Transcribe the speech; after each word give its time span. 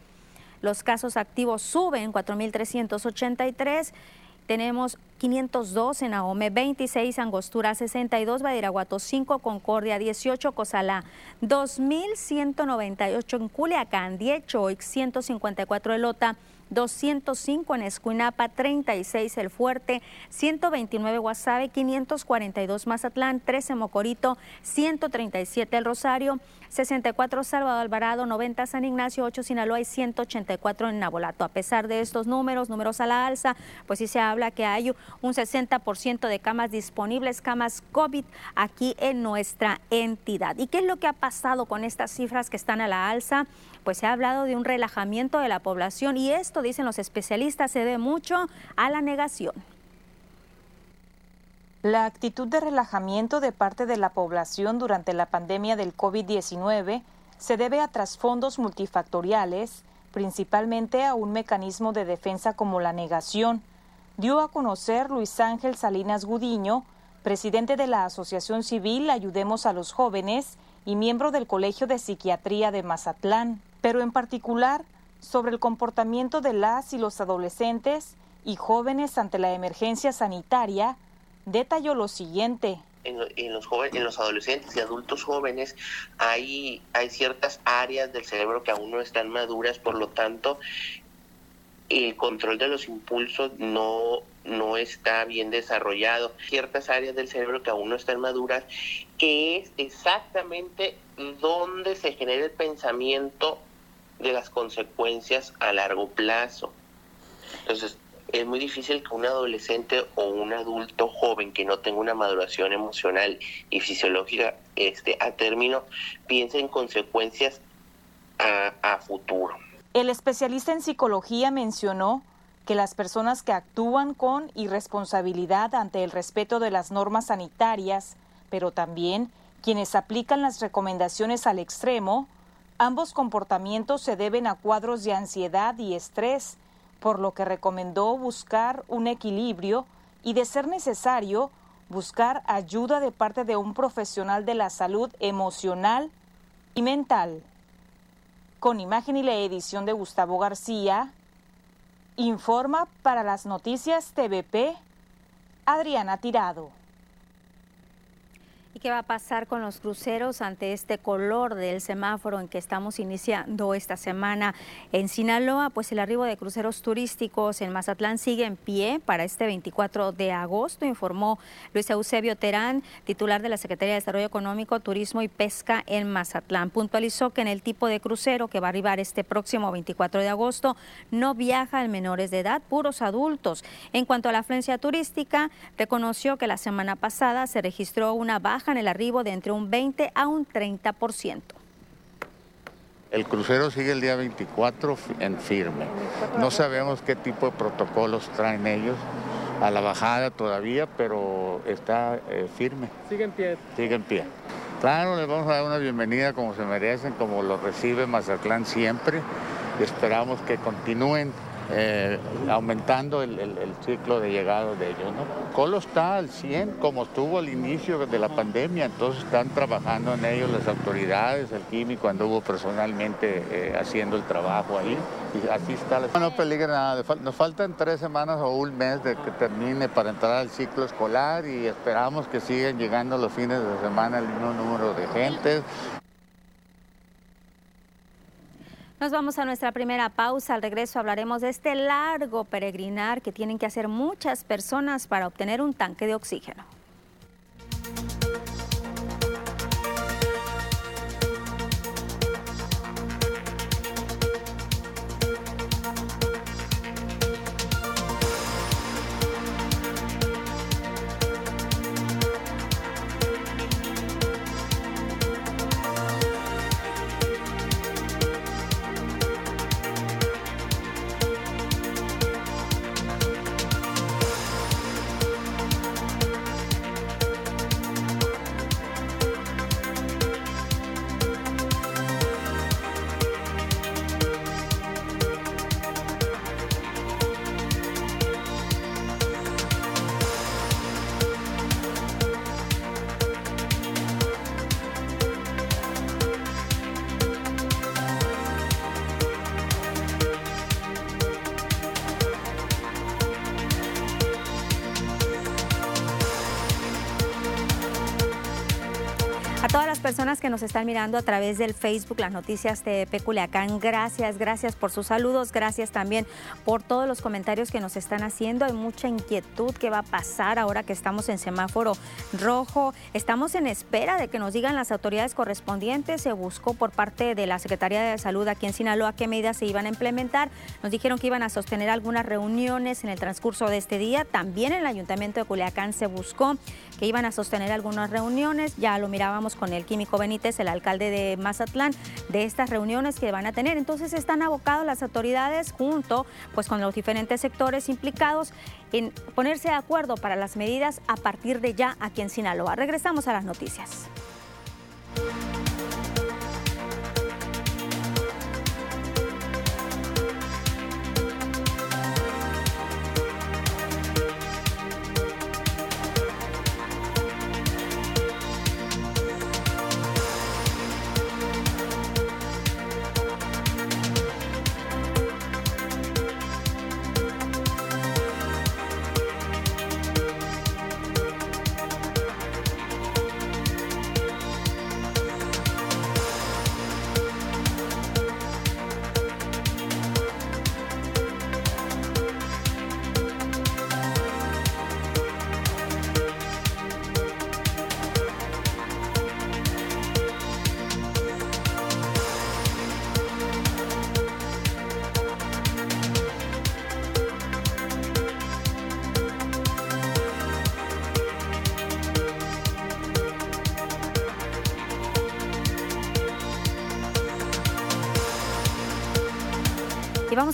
los 0.65 0.83
casos 0.83 1.15
activos 1.15 1.61
suben, 1.61 2.11
4.383. 2.11 3.93
Tenemos 4.47 4.97
502 5.17 6.01
en 6.01 6.13
Ahome, 6.13 6.49
26, 6.49 7.17
Angostura 7.19 7.73
62, 7.73 8.41
Badiraguato 8.41 8.99
5, 8.99 9.39
Concordia 9.39 9.97
18, 9.97 10.51
Cozalá 10.51 11.05
2.198 11.41 13.39
en 13.39 13.47
Culiacán, 13.47 14.17
18, 14.17 14.75
154 14.77 15.93
Elota, 15.93 16.35
205 16.75 17.73
en 17.73 17.81
Escuinapa, 17.81 18.49
36 18.49 19.37
El 19.39 19.49
Fuerte, 19.49 20.03
129 20.29 21.17
Guasave, 21.17 21.69
542 21.69 22.85
Mazatlán, 22.85 23.39
13 23.39 23.73
Mocorito, 23.73 24.37
137 24.61 25.75
El 25.75 25.85
Rosario, 25.85 26.39
64 26.69 27.43
Salvador 27.43 27.81
Alvarado, 27.81 28.25
90 28.25 28.65
San 28.67 28.85
Ignacio, 28.85 29.23
8 29.23 29.43
Sinaloa 29.43 29.79
y 29.79 29.85
184 29.85 30.89
en 30.89 30.99
Nabolato. 30.99 31.43
A 31.43 31.49
pesar 31.49 31.87
de 31.87 32.01
estos 32.01 32.27
números, 32.27 32.69
números 32.69 33.01
a 33.01 33.07
la 33.07 33.25
alza, 33.25 33.55
pues 33.87 33.99
sí 33.99 34.07
se 34.07 34.19
habla 34.19 34.51
que 34.51 34.65
hay 34.65 34.91
un 35.21 35.33
60% 35.33 36.27
de 36.27 36.39
camas 36.39 36.71
disponibles, 36.71 37.41
camas 37.41 37.81
COVID 37.91 38.25
aquí 38.55 38.95
en 38.99 39.23
nuestra 39.23 39.79
entidad. 39.89 40.57
¿Y 40.57 40.67
qué 40.67 40.79
es 40.79 40.85
lo 40.85 40.97
que 40.97 41.07
ha 41.07 41.13
pasado 41.13 41.65
con 41.65 41.83
estas 41.83 42.11
cifras 42.11 42.49
que 42.49 42.57
están 42.57 42.81
a 42.81 42.87
la 42.87 43.09
alza? 43.09 43.47
Pues 43.85 43.99
se 43.99 44.07
ha 44.07 44.13
hablado 44.13 44.45
de 44.45 44.55
un 44.55 44.65
relajamiento 44.65 45.37
de 45.37 45.47
la 45.47 45.59
población 45.59 46.17
y 46.17 46.31
esto, 46.31 46.63
dicen 46.63 46.85
los 46.85 46.97
especialistas, 46.97 47.69
se 47.69 47.79
debe 47.79 47.99
mucho 47.99 48.49
a 48.75 48.89
la 48.89 48.99
negación. 48.99 49.53
La 51.83 52.05
actitud 52.05 52.47
de 52.47 52.59
relajamiento 52.59 53.39
de 53.39 53.51
parte 53.51 53.85
de 53.85 53.97
la 53.97 54.09
población 54.09 54.79
durante 54.79 55.13
la 55.13 55.27
pandemia 55.27 55.75
del 55.75 55.95
COVID-19 55.95 57.03
se 57.37 57.57
debe 57.57 57.79
a 57.79 57.87
trasfondos 57.87 58.57
multifactoriales, 58.57 59.83
principalmente 60.11 61.05
a 61.05 61.13
un 61.13 61.31
mecanismo 61.31 61.93
de 61.93 62.05
defensa 62.05 62.53
como 62.53 62.79
la 62.79 62.91
negación, 62.91 63.61
dio 64.17 64.39
a 64.39 64.47
conocer 64.47 65.11
Luis 65.11 65.39
Ángel 65.39 65.75
Salinas 65.75 66.25
Gudiño, 66.25 66.83
presidente 67.21 67.75
de 67.75 67.85
la 67.85 68.05
Asociación 68.05 68.63
Civil 68.63 69.11
Ayudemos 69.11 69.67
a 69.67 69.73
los 69.73 69.91
Jóvenes 69.91 70.57
y 70.85 70.95
miembro 70.95 71.29
del 71.29 71.45
Colegio 71.45 71.85
de 71.85 71.99
Psiquiatría 71.99 72.71
de 72.71 72.81
Mazatlán, 72.81 73.61
pero 73.85 74.01
en 74.01 74.11
particular 74.11 74.83
sobre 75.19 75.51
el 75.51 75.59
comportamiento 75.59 76.41
de 76.41 76.53
las 76.53 76.91
y 76.93 76.97
los 76.97 77.21
adolescentes 77.21 78.15
y 78.43 78.55
jóvenes 78.55 79.19
ante 79.19 79.37
la 79.37 79.53
emergencia 79.53 80.11
sanitaria 80.11 80.97
detalló 81.45 81.93
lo 81.93 82.07
siguiente. 82.07 82.79
En, 83.03 83.53
los 83.53 83.67
jóvenes, 83.67 83.93
en 83.93 84.03
los 84.03 84.17
adolescentes 84.17 84.75
y 84.75 84.79
adultos 84.79 85.23
jóvenes 85.23 85.75
hay, 86.17 86.81
hay 86.93 87.11
ciertas 87.11 87.59
áreas 87.63 88.11
del 88.11 88.25
cerebro 88.25 88.63
que 88.63 88.71
aún 88.71 88.89
no 88.89 89.01
están 89.01 89.29
maduras, 89.29 89.77
por 89.77 89.93
lo 89.93 90.07
tanto 90.07 90.57
el 91.89 92.15
control 92.15 92.57
de 92.57 92.67
los 92.67 92.87
impulsos 92.87 93.51
no, 93.59 94.21
no 94.45 94.77
está 94.77 95.25
bien 95.25 95.51
desarrollado. 95.51 96.31
Ciertas 96.49 96.89
áreas 96.89 97.15
del 97.15 97.27
cerebro 97.27 97.61
que 97.61 97.69
aún 97.69 97.89
no 97.89 97.95
están 97.95 98.19
maduras, 98.19 98.63
que 99.19 99.57
es 99.57 99.71
exactamente 99.77 100.97
donde 101.39 101.95
se 101.95 102.13
genera 102.13 102.45
el 102.45 102.49
pensamiento 102.49 103.59
de 104.19 104.33
las 104.33 104.49
consecuencias 104.49 105.53
a 105.59 105.73
largo 105.73 106.07
plazo. 106.09 106.71
Entonces, 107.61 107.97
es 108.31 108.45
muy 108.45 108.59
difícil 108.59 109.03
que 109.03 109.13
un 109.13 109.25
adolescente 109.25 110.05
o 110.15 110.25
un 110.25 110.53
adulto 110.53 111.07
joven 111.07 111.53
que 111.53 111.63
no 111.63 111.79
tenga 111.79 111.99
una 111.99 112.13
maduración 112.13 112.73
emocional 112.73 113.39
y 113.69 113.79
fisiológica 113.79 114.55
este, 114.75 115.17
a 115.19 115.31
término 115.31 115.83
piense 116.27 116.59
en 116.59 116.67
consecuencias 116.67 117.61
a, 118.39 118.73
a 118.81 118.97
futuro. 118.97 119.55
El 119.93 120.09
especialista 120.09 120.73
en 120.73 120.81
psicología 120.81 121.51
mencionó 121.51 122.23
que 122.65 122.75
las 122.75 122.95
personas 122.95 123.43
que 123.43 123.53
actúan 123.53 124.13
con 124.13 124.51
irresponsabilidad 124.55 125.75
ante 125.75 126.03
el 126.03 126.11
respeto 126.11 126.59
de 126.59 126.71
las 126.71 126.91
normas 126.91 127.27
sanitarias, 127.27 128.15
pero 128.49 128.71
también 128.71 129.31
quienes 129.61 129.95
aplican 129.95 130.41
las 130.41 130.59
recomendaciones 130.59 131.47
al 131.47 131.59
extremo, 131.59 132.27
ambos 132.77 133.13
comportamientos 133.13 134.01
se 134.01 134.15
deben 134.15 134.47
a 134.47 134.55
cuadros 134.55 135.03
de 135.03 135.13
ansiedad 135.13 135.77
y 135.77 135.95
estrés 135.95 136.57
por 136.99 137.19
lo 137.19 137.33
que 137.33 137.45
recomendó 137.45 138.17
buscar 138.17 138.83
un 138.87 139.07
equilibrio 139.07 139.85
y, 140.23 140.33
de 140.33 140.45
ser 140.45 140.67
necesario, 140.67 141.51
buscar 141.89 142.41
ayuda 142.47 142.99
de 142.99 143.11
parte 143.11 143.43
de 143.43 143.55
un 143.55 143.73
profesional 143.73 144.45
de 144.45 144.55
la 144.55 144.69
salud 144.69 145.11
emocional 145.19 146.09
y 146.73 146.81
mental. 146.81 147.43
Con 148.59 148.79
imagen 148.79 149.17
y 149.17 149.23
la 149.23 149.35
edición 149.35 149.85
de 149.85 149.93
Gustavo 149.93 150.39
García, 150.39 151.11
informa 152.15 152.87
para 153.03 153.23
las 153.23 153.45
noticias 153.45 154.11
TVP 154.13 154.75
Adriana 155.65 156.17
Tirado. 156.17 156.69
¿Y 158.85 158.87
qué 158.87 158.91
va 158.91 158.99
a 158.99 159.03
pasar 159.03 159.47
con 159.47 159.63
los 159.63 159.79
cruceros 159.79 160.43
ante 160.43 160.71
este 160.71 160.99
color 160.99 161.55
del 161.55 161.81
semáforo 161.81 162.39
en 162.39 162.47
que 162.47 162.59
estamos 162.59 162.99
iniciando 162.99 163.73
esta 163.73 163.97
semana 163.97 164.53
en 164.91 165.09
Sinaloa? 165.09 165.71
Pues 165.71 165.91
el 165.91 165.97
arribo 165.97 166.23
de 166.23 166.37
cruceros 166.37 166.83
turísticos 166.83 167.61
en 167.61 167.73
Mazatlán 167.73 168.19
sigue 168.19 168.45
en 168.45 168.57
pie 168.57 169.01
para 169.03 169.23
este 169.23 169.47
24 169.47 170.11
de 170.11 170.31
agosto, 170.31 170.85
informó 170.85 171.39
Luis 171.73 171.89
Eusebio 171.89 172.35
Terán, 172.35 172.83
titular 173.05 173.41
de 173.41 173.49
la 173.49 173.57
Secretaría 173.57 173.95
de 173.95 174.01
Desarrollo 174.01 174.27
Económico, 174.27 174.79
Turismo 174.79 175.23
y 175.23 175.29
Pesca 175.29 175.83
en 175.87 176.11
Mazatlán. 176.11 176.69
Puntualizó 176.69 177.31
que 177.31 177.41
en 177.41 177.47
el 177.47 177.63
tipo 177.63 177.87
de 177.87 177.99
crucero 177.99 178.49
que 178.49 178.59
va 178.59 178.67
a 178.67 178.69
arribar 178.69 178.99
este 178.99 179.23
próximo 179.23 179.71
24 179.71 180.21
de 180.21 180.29
agosto 180.29 180.77
no 181.09 181.33
viajan 181.33 181.89
menores 181.89 182.29
de 182.29 182.41
edad, 182.41 182.61
puros 182.61 183.01
adultos. 183.01 183.63
En 183.93 184.05
cuanto 184.05 184.29
a 184.29 184.31
la 184.31 184.39
afluencia 184.39 184.77
turística, 184.77 185.49
reconoció 185.75 186.37
que 186.37 186.45
la 186.45 186.57
semana 186.57 186.95
pasada 186.95 187.47
se 187.47 187.63
registró 187.63 188.13
una 188.13 188.37
baja 188.37 188.74
el 188.77 188.87
arribo 188.87 189.23
de 189.23 189.31
entre 189.31 189.51
un 189.51 189.69
20 189.69 190.11
a 190.13 190.27
un 190.27 190.47
30%. 190.47 191.41
El 193.11 193.25
crucero 193.25 193.71
sigue 193.71 193.91
el 193.91 194.01
día 194.01 194.15
24 194.15 194.97
en 195.19 195.37
firme. 195.37 195.85
No 196.37 196.51
sabemos 196.51 197.01
qué 197.01 197.15
tipo 197.15 197.45
de 197.45 197.51
protocolos 197.53 198.27
traen 198.35 198.67
ellos 198.67 198.97
a 199.61 199.71
la 199.71 199.79
bajada 199.79 200.31
todavía, 200.31 200.85
pero 200.85 201.61
está 201.65 202.19
eh, 202.29 202.47
firme. 202.57 202.89
Sigue 203.07 203.23
en 203.23 203.31
pie. 203.31 203.57
Sigue 203.75 203.95
en 203.95 204.03
pie. 204.03 204.23
Claro, 204.81 205.15
les 205.15 205.27
vamos 205.27 205.47
a 205.47 205.53
dar 205.53 205.63
una 205.63 205.77
bienvenida 205.77 206.33
como 206.33 206.53
se 206.55 206.65
merecen, 206.65 207.13
como 207.13 207.41
lo 207.41 207.57
recibe 207.57 208.05
Mazatlán 208.05 208.65
siempre. 208.65 209.21
Y 209.79 209.83
esperamos 209.83 210.39
que 210.41 210.57
continúen 210.57 211.31
eh, 211.71 212.19
aumentando 212.49 213.23
el, 213.23 213.55
ciclo 213.85 214.19
de 214.19 214.31
llegada 214.31 214.75
de 214.75 214.87
ellos. 214.87 215.11
¿no? 215.13 215.53
Colo 215.53 215.77
está 215.77 216.17
al 216.17 216.29
100 216.29 216.77
como 216.79 217.03
estuvo 217.03 217.39
al 217.39 217.49
inicio 217.49 218.05
de 218.05 218.19
la 218.19 218.29
pandemia, 218.29 218.85
entonces 218.85 219.23
están 219.23 219.49
trabajando 219.49 220.13
en 220.13 220.25
ello 220.25 220.47
las 220.47 220.67
autoridades, 220.67 221.51
el 221.51 221.61
químico 221.63 222.07
anduvo 222.07 222.41
personalmente 222.41 223.43
eh, 223.51 223.75
haciendo 223.79 224.15
el 224.15 224.23
trabajo 224.23 224.77
ahí 224.77 224.97
y 225.33 225.47
así 225.49 225.73
está. 225.73 225.99
La... 225.99 226.07
No, 226.19 226.35
peligra 226.35 226.67
nada, 226.67 227.03
nos 227.21 227.35
faltan 227.35 227.75
tres 227.77 227.99
semanas 227.99 228.39
o 228.39 228.55
un 228.55 228.77
mes 228.77 229.03
de 229.03 229.15
que 229.15 229.31
termine 229.31 229.89
para 229.89 230.09
entrar 230.09 230.33
al 230.33 230.49
ciclo 230.49 230.85
escolar 230.85 231.45
y 231.45 231.67
esperamos 231.67 232.27
que 232.27 232.39
sigan 232.39 232.77
llegando 232.77 233.17
los 233.17 233.31
fines 233.31 233.59
de 233.59 233.79
semana 233.81 234.19
el 234.19 234.27
mismo 234.27 234.53
número 234.53 234.93
de 234.93 235.07
gente. 235.07 235.61
Nos 239.05 239.11
vamos 239.11 239.37
a 239.37 239.45
nuestra 239.45 239.71
primera 239.71 240.09
pausa. 240.09 240.55
Al 240.55 240.63
regreso 240.63 240.97
hablaremos 240.97 241.41
de 241.41 241.49
este 241.49 241.75
largo 241.75 242.43
peregrinar 242.43 243.21
que 243.21 243.31
tienen 243.31 243.59
que 243.59 243.67
hacer 243.67 243.87
muchas 243.87 244.43
personas 244.43 245.05
para 245.05 245.27
obtener 245.27 245.61
un 245.61 245.75
tanque 245.75 246.07
de 246.07 246.15
oxígeno. 246.15 246.63
Personas 310.05 310.39
que 310.39 310.51
nos 310.51 310.61
están 310.61 310.85
mirando 310.85 311.17
a 311.17 311.23
través 311.23 311.57
del 311.57 311.73
Facebook, 311.73 312.19
las 312.19 312.31
noticias 312.31 312.85
de 312.85 313.07
Peculiacán. 313.09 313.79
Gracias, 313.79 314.37
gracias 314.37 314.75
por 314.75 314.91
sus 314.91 315.07
saludos, 315.07 315.51
gracias 315.51 315.89
también 315.89 316.27
por 316.63 316.83
todos 316.83 317.07
los 317.07 317.23
comentarios 317.23 317.71
que 317.71 317.79
nos 317.79 317.97
están 317.97 318.21
haciendo. 318.21 318.65
Hay 318.65 318.73
mucha 318.73 319.07
inquietud 319.07 319.73
que 319.73 319.89
va 319.89 319.99
a 319.99 320.03
pasar 320.03 320.59
ahora 320.59 320.83
que 320.83 320.93
estamos 320.93 321.27
en 321.27 321.39
semáforo 321.39 321.93
rojo. 322.39 322.93
Estamos 323.15 323.55
en 323.55 323.65
espera 323.65 324.19
de 324.19 324.27
que 324.27 324.37
nos 324.37 324.53
digan 324.53 324.75
las 324.75 324.91
autoridades 324.91 325.33
correspondientes. 325.33 326.21
Se 326.21 326.33
buscó 326.33 326.75
por 326.75 326.91
parte 326.91 327.33
de 327.33 327.47
la 327.47 327.57
Secretaría 327.57 328.03
de 328.03 328.19
Salud 328.19 328.47
aquí 328.47 328.67
en 328.67 328.73
Sinaloa 328.73 329.13
qué 329.13 329.27
medidas 329.27 329.57
se 329.57 329.65
iban 329.65 329.87
a 329.87 329.89
implementar. 329.89 330.51
Nos 330.83 330.91
dijeron 330.91 331.17
que 331.17 331.25
iban 331.25 331.41
a 331.41 331.49
sostener 331.49 331.89
algunas 331.89 332.27
reuniones 332.27 333.03
en 333.03 333.09
el 333.09 333.19
transcurso 333.19 333.69
de 333.69 333.77
este 333.77 333.97
día. 333.97 334.23
También 334.23 334.71
en 334.71 334.81
el 334.81 334.85
Ayuntamiento 334.85 335.39
de 335.39 335.47
Culiacán 335.47 335.93
se 335.93 336.05
buscó 336.05 336.57
que 336.99 337.05
iban 337.05 337.25
a 337.25 337.31
sostener 337.31 337.71
algunas 337.71 338.09
reuniones. 338.09 338.75
Ya 338.77 338.97
lo 338.97 339.07
mirábamos 339.07 339.55
con 339.55 339.73
el 339.73 339.85
Químico 339.85 340.17
Benítez, 340.17 340.59
el 340.59 340.67
alcalde 340.67 341.09
de 341.09 341.37
Mazatlán, 341.37 341.93
de 342.29 342.43
estas 342.43 342.69
reuniones 342.69 343.19
que 343.19 343.31
van 343.31 343.45
a 343.45 343.51
tener. 343.51 343.77
Entonces 343.77 344.13
están 344.13 344.41
abocados 344.41 344.85
las 344.85 345.03
autoridades 345.03 345.71
junto 345.71 346.25
pues, 346.53 346.67
con 346.67 346.81
los 346.81 346.93
diferentes 346.93 347.41
sectores 347.41 347.89
implicados 347.89 348.53
en 348.91 349.11
ponerse 349.33 349.69
de 349.69 349.75
acuerdo 349.75 350.15
para 350.15 350.35
las 350.35 350.55
medidas 350.55 351.01
a 351.07 351.15
partir 351.15 351.61
de 351.61 351.73
ya 351.73 351.97
aquí 351.99 352.21
en 352.21 352.29
Sinaloa. 352.29 352.75
Regresamos 352.75 353.27
a 353.27 353.33
las 353.33 353.43
noticias. 353.43 354.07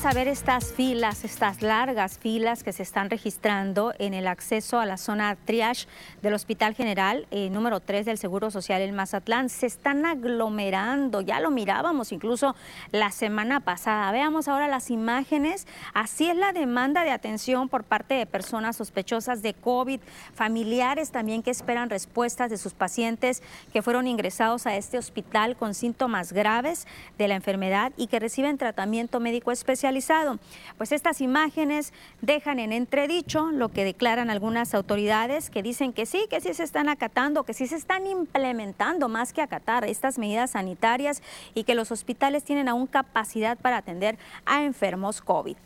A 0.05 0.13
ver 0.13 0.27
estas 0.27 0.71
filas, 0.71 1.23
estas 1.23 1.61
largas 1.61 2.17
filas 2.17 2.63
que 2.63 2.73
se 2.73 2.81
están 2.81 3.11
registrando 3.11 3.93
en 3.99 4.15
el 4.15 4.25
acceso 4.25 4.79
a 4.79 4.85
la 4.87 4.97
zona 4.97 5.35
triage 5.35 5.87
del 6.23 6.33
Hospital 6.33 6.73
General 6.73 7.27
eh, 7.29 7.51
número 7.51 7.81
3 7.81 8.07
del 8.07 8.17
Seguro 8.17 8.49
Social 8.49 8.81
en 8.81 8.95
Mazatlán. 8.95 9.49
Se 9.49 9.67
están 9.67 10.07
aglomerando, 10.07 11.21
ya 11.21 11.39
lo 11.39 11.51
mirábamos 11.51 12.11
incluso 12.11 12.55
la 12.91 13.11
semana 13.11 13.59
pasada. 13.59 14.11
Veamos 14.11 14.47
ahora 14.47 14.67
las 14.67 14.89
imágenes. 14.89 15.67
Así 15.93 16.29
es 16.29 16.35
la 16.35 16.51
demanda 16.51 17.03
de 17.03 17.11
atención 17.11 17.69
por 17.69 17.83
parte 17.83 18.15
de 18.15 18.25
personas 18.25 18.77
sospechosas 18.77 19.43
de 19.43 19.53
COVID, 19.53 19.99
familiares 20.33 21.11
también 21.11 21.43
que 21.43 21.51
esperan 21.51 21.91
respuestas 21.91 22.49
de 22.49 22.57
sus 22.57 22.73
pacientes 22.73 23.43
que 23.71 23.83
fueron 23.83 24.07
ingresados 24.07 24.65
a 24.65 24.75
este 24.75 24.97
hospital 24.97 25.55
con 25.55 25.75
síntomas 25.75 26.33
graves 26.33 26.87
de 27.19 27.27
la 27.27 27.35
enfermedad 27.35 27.91
y 27.97 28.07
que 28.07 28.19
reciben 28.19 28.57
tratamiento 28.57 29.19
médico 29.19 29.51
especial 29.51 29.90
Pues 30.77 30.91
estas 30.91 31.21
imágenes 31.21 31.91
dejan 32.21 32.59
en 32.59 32.71
entredicho 32.71 33.51
lo 33.51 33.69
que 33.69 33.83
declaran 33.83 34.29
algunas 34.29 34.73
autoridades 34.73 35.49
que 35.49 35.61
dicen 35.61 35.91
que 35.91 36.05
sí, 36.05 36.27
que 36.29 36.39
sí 36.39 36.53
se 36.53 36.63
están 36.63 36.87
acatando, 36.87 37.43
que 37.43 37.53
sí 37.53 37.67
se 37.67 37.75
están 37.75 38.07
implementando 38.07 39.09
más 39.09 39.33
que 39.33 39.41
acatar 39.41 39.83
estas 39.83 40.17
medidas 40.17 40.51
sanitarias 40.51 41.21
y 41.53 41.63
que 41.63 41.75
los 41.75 41.91
hospitales 41.91 42.43
tienen 42.43 42.69
aún 42.69 42.87
capacidad 42.87 43.57
para 43.57 43.77
atender 43.77 44.17
a 44.45 44.63
enfermos 44.63 45.21
COVID. 45.21 45.57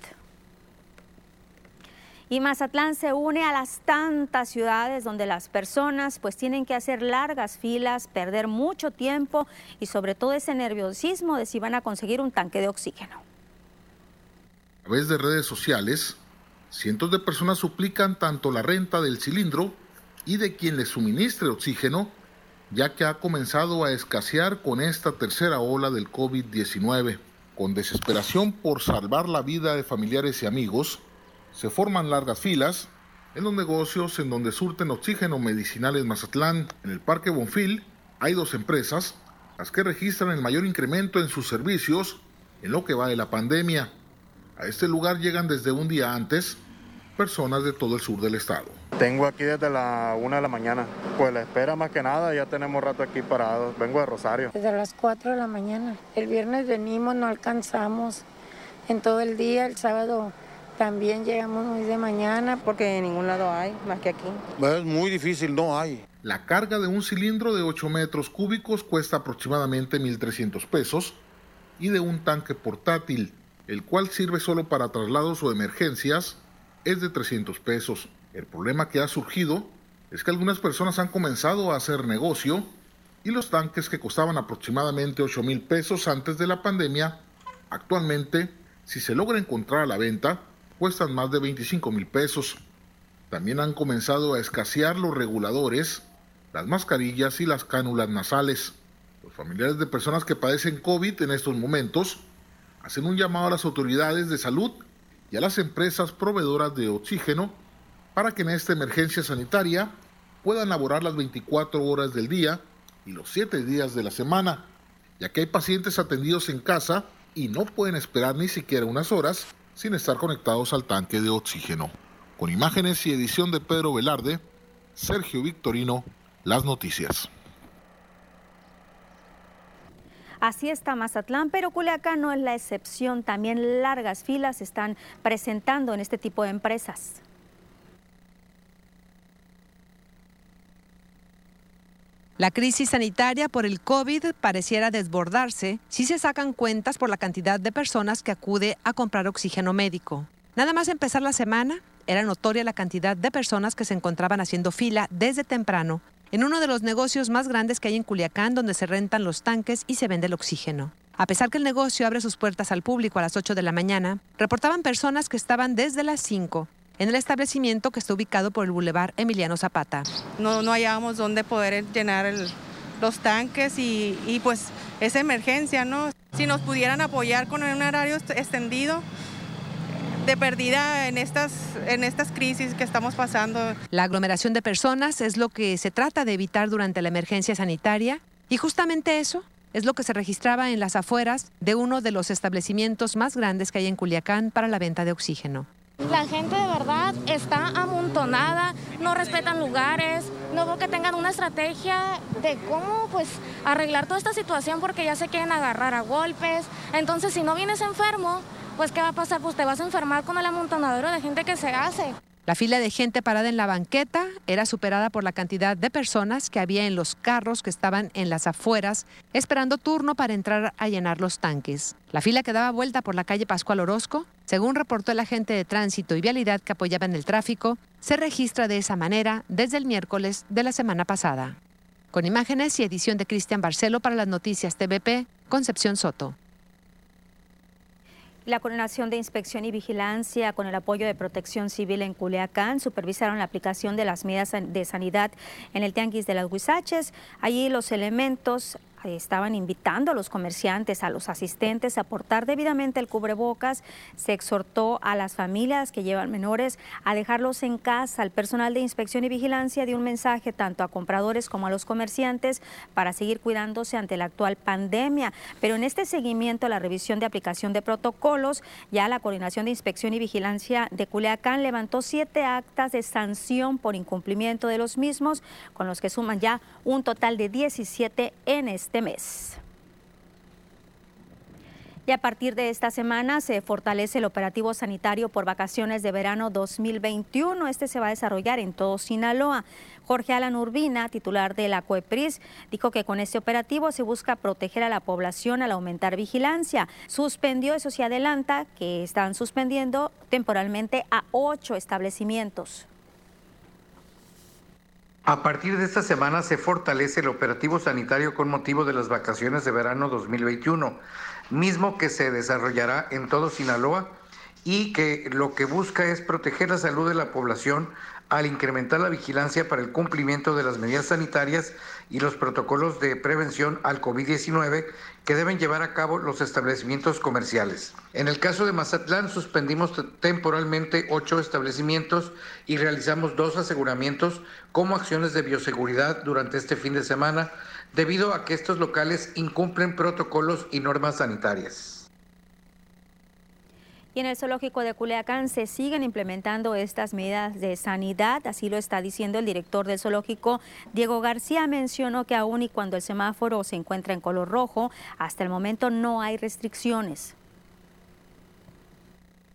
Y 2.27 2.39
Mazatlán 2.39 2.95
se 2.95 3.13
une 3.13 3.43
a 3.43 3.53
las 3.53 3.81
tantas 3.85 4.49
ciudades 4.49 5.03
donde 5.03 5.27
las 5.27 5.47
personas 5.47 6.17
pues 6.17 6.35
tienen 6.35 6.65
que 6.65 6.73
hacer 6.73 7.03
largas 7.03 7.59
filas, 7.59 8.07
perder 8.07 8.47
mucho 8.47 8.89
tiempo 8.89 9.45
y 9.79 9.85
sobre 9.85 10.15
todo 10.15 10.33
ese 10.33 10.55
nerviosismo 10.55 11.38
de 11.38 11.45
si 11.45 11.59
van 11.59 11.75
a 11.75 11.81
conseguir 11.81 12.21
un 12.21 12.31
tanque 12.31 12.61
de 12.61 12.67
oxígeno. 12.67 13.24
A 14.86 14.88
través 14.88 15.08
de 15.08 15.17
redes 15.17 15.48
sociales, 15.48 16.15
cientos 16.69 17.10
de 17.10 17.17
personas 17.17 17.58
suplican 17.58 18.19
tanto 18.19 18.52
la 18.52 18.62
renta 18.62 19.02
del 19.02 19.17
cilindro 19.17 19.74
y 20.28 20.38
de 20.38 20.56
quien 20.56 20.78
les 20.78 20.89
suministre 20.89 21.48
oxígeno, 21.48 22.12
ya 22.69 22.93
que 22.93 23.04
ha 23.04 23.15
comenzado 23.15 23.84
a 23.84 23.91
escasear 23.91 24.62
con 24.62 24.82
esta 24.82 25.13
tercera 25.13 25.58
ola 25.58 25.89
del 25.89 26.12
COVID-19. 26.12 27.17
Con 27.58 27.74
desesperación 27.74 28.52
por 28.52 28.80
salvar 28.80 29.28
la 29.28 29.41
vida 29.41 29.76
de 29.76 29.84
familiares 29.84 30.43
y 30.43 30.45
amigos, 30.45 31.00
se 31.52 31.71
forman 31.71 32.12
largas 32.12 32.38
filas 32.38 32.88
en 33.34 33.45
los 33.45 33.54
negocios 33.54 34.19
en 34.19 34.30
donde 34.30 34.52
surten 34.52 34.91
oxígeno 34.91 35.39
medicinal 35.39 35.95
en 35.95 36.08
Mazatlán. 36.08 36.67
En 36.84 36.91
el 36.91 37.00
Parque 37.00 37.32
Bonfil 37.32 37.84
hay 38.19 38.34
dos 38.34 38.54
empresas, 38.54 39.15
las 39.58 39.71
que 39.71 39.82
registran 39.82 40.30
el 40.30 40.43
mayor 40.43 40.63
incremento 40.63 41.19
en 41.19 41.30
sus 41.30 41.48
servicios 41.48 42.19
en 42.62 42.71
lo 42.71 42.86
que 42.86 42.93
va 42.93 43.08
de 43.08 43.15
la 43.15 43.32
pandemia. 43.32 43.91
A 44.58 44.68
este 44.68 44.88
lugar 44.88 45.18
llegan 45.20 45.50
desde 45.50 45.74
un 45.74 45.89
día 45.89 46.13
antes 46.13 46.56
personas 47.18 47.65
de 47.65 47.74
todo 47.74 47.96
el 47.96 48.02
sur 48.02 48.22
del 48.22 48.36
estado. 48.36 48.68
Tengo 48.98 49.26
aquí 49.26 49.44
desde 49.44 49.70
la 49.70 50.18
una 50.18 50.38
de 50.38 50.41
la 50.41 50.48
mañana. 50.48 50.86
Pues 51.18 51.34
la 51.34 51.41
espera 51.41 51.76
más 51.76 51.91
que 51.91 52.02
nada, 52.02 52.34
ya 52.34 52.46
tenemos 52.46 52.82
rato 52.82 53.04
aquí 53.04 53.22
parados. 53.22 53.78
Vengo 53.78 54.00
de 54.00 54.06
Rosario. 54.06 54.52
Desde 54.54 54.72
las 54.72 54.94
4 54.94 55.32
de 55.32 55.38
la 55.38 55.48
mañana. 55.48 55.98
El 56.15 56.28
viernes 56.28 56.68
venimos, 56.68 57.15
no 57.15 57.28
alcanzamos 57.28 58.22
en 58.88 59.02
todo 59.02 59.20
el 59.20 59.36
día. 59.36 59.65
El 59.65 59.76
sábado 59.76 60.32
también 60.78 61.26
llegamos 61.26 61.65
muy 61.65 61.84
de 61.84 61.98
mañana. 61.98 62.58
Porque 62.63 63.00
en 63.00 63.04
ningún 63.04 63.28
lado 63.28 63.52
hay, 63.52 63.74
más 63.86 64.00
que 64.00 64.10
aquí. 64.10 64.30
Es 64.62 64.86
muy 64.86 65.10
difícil, 65.10 65.54
no 65.54 65.78
hay. 65.78 66.06
La 66.24 66.46
carga 66.46 66.80
de 66.80 66.88
un 66.88 67.04
cilindro 67.04 67.54
de 67.54 67.62
8 67.62 67.89
metros 67.89 68.30
cúbicos 68.30 68.86
cuesta 68.86 69.18
aproximadamente 69.18 70.00
1.300 70.00 70.65
pesos 70.68 71.13
y 71.78 71.89
de 71.89 72.00
un 72.00 72.24
tanque 72.24 72.56
portátil 72.56 73.34
el 73.67 73.84
cual 73.84 74.10
sirve 74.10 74.39
solo 74.39 74.69
para 74.69 74.89
traslados 74.89 75.41
o 75.43 75.51
emergencias, 75.51 76.38
es 76.84 77.01
de 77.01 77.10
300 77.10 77.60
pesos. 77.60 78.10
El 78.34 78.45
problema 78.45 78.89
que 78.89 78.99
ha 78.99 79.08
surgido 79.08 79.67
es 80.12 80.23
que 80.23 80.32
algunas 80.32 80.60
personas 80.60 80.99
han 80.99 81.08
comenzado 81.08 81.71
a 81.71 81.78
hacer 81.78 82.06
negocio 82.06 82.65
y 83.23 83.32
los 83.32 83.49
tanques 83.49 83.89
que 83.89 83.99
costaban 83.99 84.38
aproximadamente 84.38 85.23
8 85.23 85.41
mil 85.41 85.62
pesos 85.62 86.08
antes 86.08 86.38
de 86.38 86.45
la 86.45 86.62
pandemia, 86.62 87.19
actualmente, 87.71 88.51
si 88.86 88.99
se 88.99 89.15
logra 89.15 89.39
encontrar 89.39 89.82
a 89.82 89.88
la 89.88 89.97
venta, 89.97 90.41
cuestan 90.78 91.13
más 91.13 91.32
de 91.32 91.39
25 91.39 91.91
mil 91.91 92.06
pesos. 92.06 92.58
También 93.32 93.60
han 93.60 93.73
comenzado 93.73 94.36
a 94.36 94.39
escasear 94.39 94.97
los 94.97 95.15
reguladores, 95.15 96.04
las 96.54 96.67
mascarillas 96.67 97.41
y 97.41 97.47
las 97.47 97.65
cánulas 97.65 98.10
nasales. 98.10 98.73
Los 99.23 99.34
familiares 99.34 99.80
de 99.80 99.88
personas 99.88 100.23
que 100.23 100.36
padecen 100.36 100.80
COVID 100.80 101.23
en 101.23 101.32
estos 101.32 101.56
momentos 101.56 102.19
hacen 102.86 103.06
un 103.06 103.17
llamado 103.17 103.48
a 103.48 103.50
las 103.50 103.65
autoridades 103.65 104.30
de 104.30 104.38
salud 104.38 104.71
y 105.32 105.38
a 105.38 105.41
las 105.41 105.58
empresas 105.58 106.12
proveedoras 106.12 106.76
de 106.76 106.88
oxígeno 106.88 107.52
para 108.13 108.32
que 108.32 108.43
en 108.43 108.52
esta 108.52 108.74
emergencia 108.74 109.24
sanitaria 109.24 109.89
puedan 110.43 110.69
laborar 110.69 111.04
las 111.04 111.15
24 111.15 111.84
horas 111.84 112.13
del 112.13 112.28
día 112.28 112.62
y 113.08 113.12
los 113.12 113.28
7 113.30 113.65
días 113.65 113.95
de 113.95 114.04
la 114.04 114.12
semana, 114.12 114.65
ya 115.19 115.30
que 115.30 115.41
hay 115.41 115.45
pacientes 115.48 115.98
atendidos 115.98 116.48
en 116.50 116.60
casa 116.60 117.06
y 117.34 117.48
no 117.48 117.65
pueden 117.65 117.95
esperar 117.95 118.36
ni 118.36 118.48
siquiera 118.48 118.86
unas 118.86 119.12
horas 119.12 119.48
sin 119.74 119.95
estar 119.95 120.17
conectados 120.17 120.71
al 120.71 120.84
tanque 120.84 121.21
de 121.21 121.30
oxígeno. 121.30 121.89
Con 122.38 122.52
imágenes 122.52 123.04
y 123.08 123.13
edición 123.13 123.50
de 123.50 123.62
Pedro 123.62 123.95
Velarde, 123.95 124.39
Sergio 124.93 125.41
Victorino, 125.41 126.04
Las 126.43 126.63
Noticias. 126.65 127.30
Así 130.45 130.69
está 130.69 130.95
Mazatlán, 130.95 131.49
pero 131.49 131.71
Culiacán 131.71 132.21
no 132.21 132.31
es 132.31 132.39
la 132.39 132.53
excepción. 132.53 133.23
También 133.23 133.81
largas 133.81 134.23
filas 134.23 134.58
se 134.58 134.63
están 134.63 134.95
presentando 135.23 135.91
en 135.95 135.99
este 135.99 136.19
tipo 136.19 136.43
de 136.43 136.51
empresas. 136.51 137.13
La 142.38 142.51
crisis 142.51 142.91
sanitaria 142.91 143.49
por 143.49 143.65
el 143.65 143.81
COVID 143.81 144.36
pareciera 144.39 144.91
desbordarse 144.91 145.79
si 145.89 146.05
se 146.05 146.19
sacan 146.19 146.53
cuentas 146.53 146.99
por 146.99 147.10
la 147.10 147.17
cantidad 147.17 147.60
de 147.60 147.71
personas 147.71 148.21
que 148.21 148.29
acude 148.29 148.77
a 148.84 148.93
comprar 148.93 149.27
oxígeno 149.27 149.73
médico. 149.73 150.27
Nada 150.55 150.73
más 150.73 150.89
empezar 150.89 151.23
la 151.23 151.34
semana, 151.34 151.79
era 152.05 152.21
notoria 152.21 152.63
la 152.63 152.73
cantidad 152.73 153.17
de 153.17 153.31
personas 153.31 153.73
que 153.73 153.84
se 153.84 153.95
encontraban 153.95 154.41
haciendo 154.41 154.71
fila 154.71 155.08
desde 155.10 155.43
temprano 155.43 156.01
en 156.31 156.43
uno 156.43 156.59
de 156.59 156.67
los 156.67 156.81
negocios 156.81 157.29
más 157.29 157.47
grandes 157.47 157.79
que 157.79 157.88
hay 157.88 157.95
en 157.95 158.03
Culiacán 158.03 158.55
donde 158.55 158.73
se 158.73 158.85
rentan 158.85 159.23
los 159.23 159.41
tanques 159.41 159.83
y 159.88 159.95
se 159.95 160.07
vende 160.07 160.27
el 160.27 160.33
oxígeno. 160.33 160.91
A 161.17 161.27
pesar 161.27 161.49
que 161.49 161.57
el 161.57 161.63
negocio 161.63 162.05
abre 162.05 162.19
sus 162.21 162.35
puertas 162.35 162.71
al 162.71 162.81
público 162.81 163.19
a 163.19 163.21
las 163.21 163.38
8 163.38 163.55
de 163.55 163.61
la 163.61 163.71
mañana, 163.71 164.19
reportaban 164.38 164.81
personas 164.81 165.29
que 165.29 165.38
estaban 165.38 165.75
desde 165.75 166.03
las 166.03 166.19
5 166.21 166.67
en 166.99 167.09
el 167.09 167.15
establecimiento 167.15 167.91
que 167.91 167.99
está 167.99 168.13
ubicado 168.13 168.51
por 168.51 168.65
el 168.65 168.71
Boulevard 168.71 169.13
Emiliano 169.17 169.57
Zapata. 169.57 170.03
No, 170.39 170.61
no 170.61 170.71
hallábamos 170.71 171.17
dónde 171.17 171.43
poder 171.43 171.85
llenar 171.93 172.33
los 173.01 173.19
tanques 173.19 173.79
y, 173.79 174.17
y 174.27 174.39
pues 174.39 174.65
esa 174.99 175.19
emergencia, 175.19 175.85
¿no? 175.85 176.11
Si 176.35 176.47
nos 176.47 176.61
pudieran 176.61 177.01
apoyar 177.01 177.47
con 177.47 177.63
un 177.63 177.81
horario 177.81 178.15
extendido, 178.15 179.01
de 180.25 180.38
perdida 180.38 181.07
en 181.07 181.17
estas, 181.17 181.51
en 181.88 182.03
estas 182.03 182.31
crisis 182.31 182.73
que 182.73 182.83
estamos 182.83 183.13
pasando. 183.15 183.59
La 183.91 184.03
aglomeración 184.03 184.53
de 184.53 184.61
personas 184.61 185.21
es 185.21 185.38
lo 185.38 185.49
que 185.49 185.77
se 185.77 185.91
trata 185.91 186.25
de 186.25 186.33
evitar 186.33 186.69
durante 186.69 187.01
la 187.01 187.09
emergencia 187.09 187.55
sanitaria 187.55 188.19
y 188.49 188.57
justamente 188.57 189.19
eso 189.19 189.43
es 189.73 189.85
lo 189.85 189.93
que 189.93 190.03
se 190.03 190.13
registraba 190.13 190.71
en 190.71 190.79
las 190.79 190.95
afueras 190.95 191.51
de 191.59 191.75
uno 191.75 192.01
de 192.01 192.11
los 192.11 192.31
establecimientos 192.31 193.15
más 193.15 193.35
grandes 193.38 193.71
que 193.71 193.79
hay 193.79 193.88
en 193.88 193.95
Culiacán 193.95 194.49
para 194.49 194.67
la 194.67 194.79
venta 194.79 195.05
de 195.05 195.11
oxígeno. 195.11 195.67
La 196.09 196.25
gente 196.27 196.55
de 196.55 196.67
verdad 196.67 197.13
está 197.27 197.67
amontonada, 197.67 198.73
no 198.99 199.15
respetan 199.15 199.59
lugares, 199.59 200.25
no 200.53 200.65
veo 200.65 200.77
que 200.77 200.88
tengan 200.88 201.15
una 201.15 201.29
estrategia 201.29 202.19
de 202.41 202.57
cómo 202.67 203.07
pues 203.11 203.27
arreglar 203.63 204.05
toda 204.05 204.17
esta 204.17 204.33
situación 204.33 204.81
porque 204.81 205.05
ya 205.05 205.15
se 205.15 205.27
quieren 205.27 205.51
agarrar 205.51 205.93
a 205.93 206.01
golpes. 206.01 206.65
Entonces 206.93 207.33
si 207.33 207.43
no 207.43 207.55
vienes 207.55 207.79
enfermo, 207.81 208.41
pues 208.75 208.91
¿qué 208.91 209.01
va 209.01 209.09
a 209.09 209.13
pasar? 209.13 209.41
Pues 209.41 209.55
te 209.55 209.65
vas 209.65 209.79
a 209.79 209.83
enfermar 209.83 210.23
con 210.23 210.38
el 210.38 210.45
amontonadero 210.45 211.09
de 211.11 211.21
gente 211.21 211.43
que 211.43 211.55
se 211.55 211.69
hace. 211.69 212.13
La 212.45 212.53
fila 212.53 212.77
de 212.77 212.91
gente 212.91 213.23
parada 213.23 213.49
en 213.49 213.57
la 213.57 213.65
banqueta 213.65 214.27
era 214.45 214.67
superada 214.67 215.09
por 215.09 215.23
la 215.23 215.31
cantidad 215.31 215.75
de 215.75 215.89
personas 215.89 216.51
que 216.51 216.59
había 216.59 216.85
en 216.85 216.95
los 216.95 217.15
carros 217.15 217.63
que 217.63 217.71
estaban 217.71 218.11
en 218.13 218.29
las 218.29 218.45
afueras 218.45 219.07
esperando 219.33 219.79
turno 219.79 220.13
para 220.13 220.35
entrar 220.35 220.73
a 220.77 220.88
llenar 220.88 221.21
los 221.21 221.39
tanques. 221.39 221.95
La 222.11 222.21
fila 222.21 222.43
que 222.43 222.53
daba 222.53 222.69
vuelta 222.69 223.01
por 223.01 223.15
la 223.15 223.23
calle 223.23 223.47
Pascual 223.47 223.79
Orozco, 223.79 224.27
según 224.45 224.75
reportó 224.75 225.11
el 225.11 225.21
agente 225.21 225.53
de 225.53 225.65
tránsito 225.65 226.15
y 226.15 226.21
vialidad 226.21 226.61
que 226.61 226.73
apoyaba 226.73 227.07
en 227.07 227.15
el 227.15 227.25
tráfico, 227.25 227.79
se 227.99 228.15
registra 228.15 228.67
de 228.67 228.77
esa 228.77 228.95
manera 228.95 229.43
desde 229.47 229.77
el 229.77 229.85
miércoles 229.85 230.45
de 230.49 230.61
la 230.61 230.71
semana 230.71 231.03
pasada. 231.03 231.55
Con 232.11 232.25
imágenes 232.25 232.79
y 232.79 232.83
edición 232.83 233.17
de 233.17 233.25
Cristian 233.25 233.61
Barcelo 233.61 234.01
para 234.01 234.15
las 234.15 234.27
noticias 234.27 234.75
TVP, 234.75 235.25
Concepción 235.49 235.95
Soto. 235.97 236.35
La 238.45 238.60
Coordinación 238.60 239.10
de 239.10 239.17
Inspección 239.17 239.65
y 239.65 239.71
Vigilancia, 239.71 240.53
con 240.53 240.67
el 240.67 240.75
apoyo 240.75 241.08
de 241.08 241.15
Protección 241.15 241.71
Civil 241.71 242.03
en 242.03 242.13
Culiacán, 242.13 242.79
supervisaron 242.79 243.39
la 243.39 243.45
aplicación 243.45 243.95
de 243.95 244.05
las 244.05 244.23
medidas 244.23 244.51
de 244.51 244.86
sanidad 244.86 245.31
en 245.73 245.81
el 245.81 245.93
Tianguis 245.93 246.27
de 246.27 246.36
las 246.36 246.51
Huizaches. 246.51 247.12
Allí 247.41 247.69
los 247.69 247.91
elementos 247.91 248.77
estaban 249.06 249.56
invitando 249.56 250.12
a 250.12 250.15
los 250.15 250.30
comerciantes, 250.30 251.04
a 251.04 251.10
los 251.10 251.30
asistentes 251.30 251.98
a 251.98 252.04
portar 252.04 252.46
debidamente 252.46 253.00
el 253.00 253.08
cubrebocas. 253.08 253.84
Se 254.15 254.34
exhortó 254.34 255.00
a 255.02 255.15
las 255.15 255.36
familias 255.36 255.91
que 255.91 256.04
llevan 256.04 256.32
menores 256.32 256.80
a 257.04 257.13
dejarlos 257.13 257.63
en 257.63 257.78
casa. 257.78 258.24
El 258.24 258.32
personal 258.32 258.74
de 258.74 258.80
inspección 258.80 259.24
y 259.24 259.30
vigilancia 259.30 259.86
dio 259.86 259.98
un 259.98 260.04
mensaje 260.04 260.54
tanto 260.54 260.84
a 260.84 260.88
compradores 260.88 261.50
como 261.50 261.68
a 261.68 261.70
los 261.70 261.86
comerciantes 261.86 262.62
para 262.94 263.13
seguir 263.13 263.39
cuidándose 263.39 263.98
ante 263.98 264.18
la 264.18 264.26
actual 264.26 264.56
pandemia. 264.56 265.34
Pero 265.62 265.76
en 265.76 265.84
este 265.84 266.06
seguimiento 266.06 266.68
la 266.70 266.80
revisión 266.80 267.20
de 267.20 267.26
aplicación 267.26 267.74
de 267.74 267.82
protocolos, 267.82 268.63
ya 268.91 269.08
la 269.08 269.20
Coordinación 269.20 269.65
de 269.65 269.72
Inspección 269.72 270.13
y 270.13 270.20
Vigilancia 270.20 270.88
de 270.91 271.08
Culiacán 271.08 271.63
levantó 271.63 272.02
siete 272.02 272.44
actas 272.44 272.91
de 272.91 273.04
sanción 273.04 273.78
por 273.78 273.96
incumplimiento 273.96 274.68
de 274.68 274.78
los 274.78 274.98
mismos, 274.98 275.44
con 275.74 275.88
los 275.88 276.02
que 276.02 276.10
suman 276.10 276.39
ya 276.39 276.62
un 276.84 277.04
total 277.04 277.38
de 277.38 277.50
17 277.50 278.34
en 278.46 278.70
este 278.70 278.94
este 278.95 279.01
mes. 279.01 279.58
Y 282.08 282.12
a 282.12 282.17
partir 282.19 282.55
de 282.55 282.69
esta 282.69 282.91
semana 282.91 283.41
se 283.41 283.60
fortalece 283.62 284.19
el 284.19 284.25
operativo 284.25 284.73
sanitario 284.73 285.27
por 285.27 285.43
vacaciones 285.43 286.01
de 286.01 286.13
verano 286.13 286.49
2021. 286.49 287.67
Este 287.67 287.89
se 287.89 287.99
va 287.99 288.08
a 288.08 288.12
desarrollar 288.12 288.60
en 288.60 288.71
todo 288.71 288.97
Sinaloa. 288.97 289.65
Jorge 290.05 290.31
Alan 290.31 290.55
Urbina, 290.55 291.10
titular 291.10 291.55
de 291.55 291.67
la 291.67 291.81
COEPRIS, 291.81 292.39
dijo 292.71 292.91
que 292.91 293.03
con 293.03 293.19
este 293.19 293.38
operativo 293.38 293.91
se 293.91 294.03
busca 294.03 294.38
proteger 294.38 294.84
a 294.84 294.89
la 294.89 295.01
población 295.01 295.62
al 295.62 295.71
aumentar 295.71 296.15
vigilancia. 296.15 296.88
Suspendió, 297.08 297.73
eso 297.73 297.89
se 297.89 298.03
adelanta, 298.03 298.65
que 298.79 299.03
están 299.03 299.36
suspendiendo 299.36 300.13
temporalmente 300.29 301.05
a 301.12 301.25
ocho 301.31 301.75
establecimientos. 301.75 302.88
A 305.27 305.41
partir 305.41 305.75
de 305.79 305.85
esta 305.85 306.03
semana 306.03 306.43
se 306.43 306.55
fortalece 306.55 307.21
el 307.21 307.29
operativo 307.29 307.79
sanitario 307.79 308.35
con 308.35 308.47
motivo 308.47 308.85
de 308.85 308.93
las 308.93 309.07
vacaciones 309.07 309.65
de 309.65 309.71
verano 309.71 310.07
2021, 310.07 310.99
mismo 311.49 311.97
que 311.97 312.09
se 312.09 312.29
desarrollará 312.29 313.07
en 313.09 313.27
todo 313.27 313.49
Sinaloa 313.49 314.07
y 314.63 314.93
que 314.93 315.27
lo 315.33 315.55
que 315.55 315.65
busca 315.65 316.05
es 316.05 316.21
proteger 316.21 316.69
la 316.69 316.77
salud 316.77 317.09
de 317.09 317.15
la 317.15 317.31
población 317.31 317.89
al 318.29 318.45
incrementar 318.45 318.99
la 318.99 319.09
vigilancia 319.09 319.67
para 319.67 319.81
el 319.81 319.91
cumplimiento 319.91 320.55
de 320.55 320.61
las 320.61 320.77
medidas 320.77 321.07
sanitarias 321.07 321.73
y 322.10 322.20
los 322.20 322.36
protocolos 322.36 323.00
de 323.00 323.15
prevención 323.15 323.80
al 323.84 324.02
COVID-19 324.02 324.86
que 325.26 325.36
deben 325.36 325.58
llevar 325.58 325.82
a 325.82 325.94
cabo 325.94 326.20
los 326.20 326.41
establecimientos 326.41 327.20
comerciales. 327.20 327.94
En 328.13 328.28
el 328.28 328.39
caso 328.39 328.65
de 328.65 328.74
Mazatlán, 328.74 329.30
suspendimos 329.30 329.94
temporalmente 330.20 331.08
ocho 331.10 331.39
establecimientos 331.39 332.32
y 332.68 332.78
realizamos 332.78 333.36
dos 333.36 333.58
aseguramientos 333.58 334.41
como 334.72 334.96
acciones 334.96 335.34
de 335.34 335.41
bioseguridad 335.41 336.24
durante 336.24 336.58
este 336.58 336.76
fin 336.76 336.94
de 336.94 337.04
semana, 337.04 337.52
debido 337.94 338.34
a 338.34 338.46
que 338.46 338.54
estos 338.54 338.78
locales 338.78 339.32
incumplen 339.36 339.96
protocolos 339.96 340.68
y 340.72 340.82
normas 340.82 341.18
sanitarias. 341.18 341.94
Y 344.15 344.21
en 344.21 344.28
el 344.28 344.38
zoológico 344.38 344.80
de 344.80 344.93
Culiacán 344.93 345.49
se 345.49 345.67
siguen 345.67 346.01
implementando 346.01 346.73
estas 346.73 347.13
medidas 347.13 347.60
de 347.60 347.75
sanidad, 347.75 348.47
así 348.47 348.69
lo 348.69 348.78
está 348.78 349.01
diciendo 349.01 349.39
el 349.39 349.45
director 349.45 349.86
del 349.86 349.99
zoológico, 349.99 350.62
Diego 350.93 351.19
García. 351.19 351.67
Mencionó 351.67 352.23
que 352.23 352.34
aún 352.34 352.62
y 352.62 352.69
cuando 352.69 352.95
el 352.95 353.01
semáforo 353.01 353.65
se 353.65 353.75
encuentra 353.75 354.13
en 354.13 354.21
color 354.21 354.47
rojo, 354.47 354.89
hasta 355.17 355.43
el 355.43 355.49
momento 355.49 355.89
no 355.89 356.21
hay 356.21 356.38
restricciones. 356.38 357.36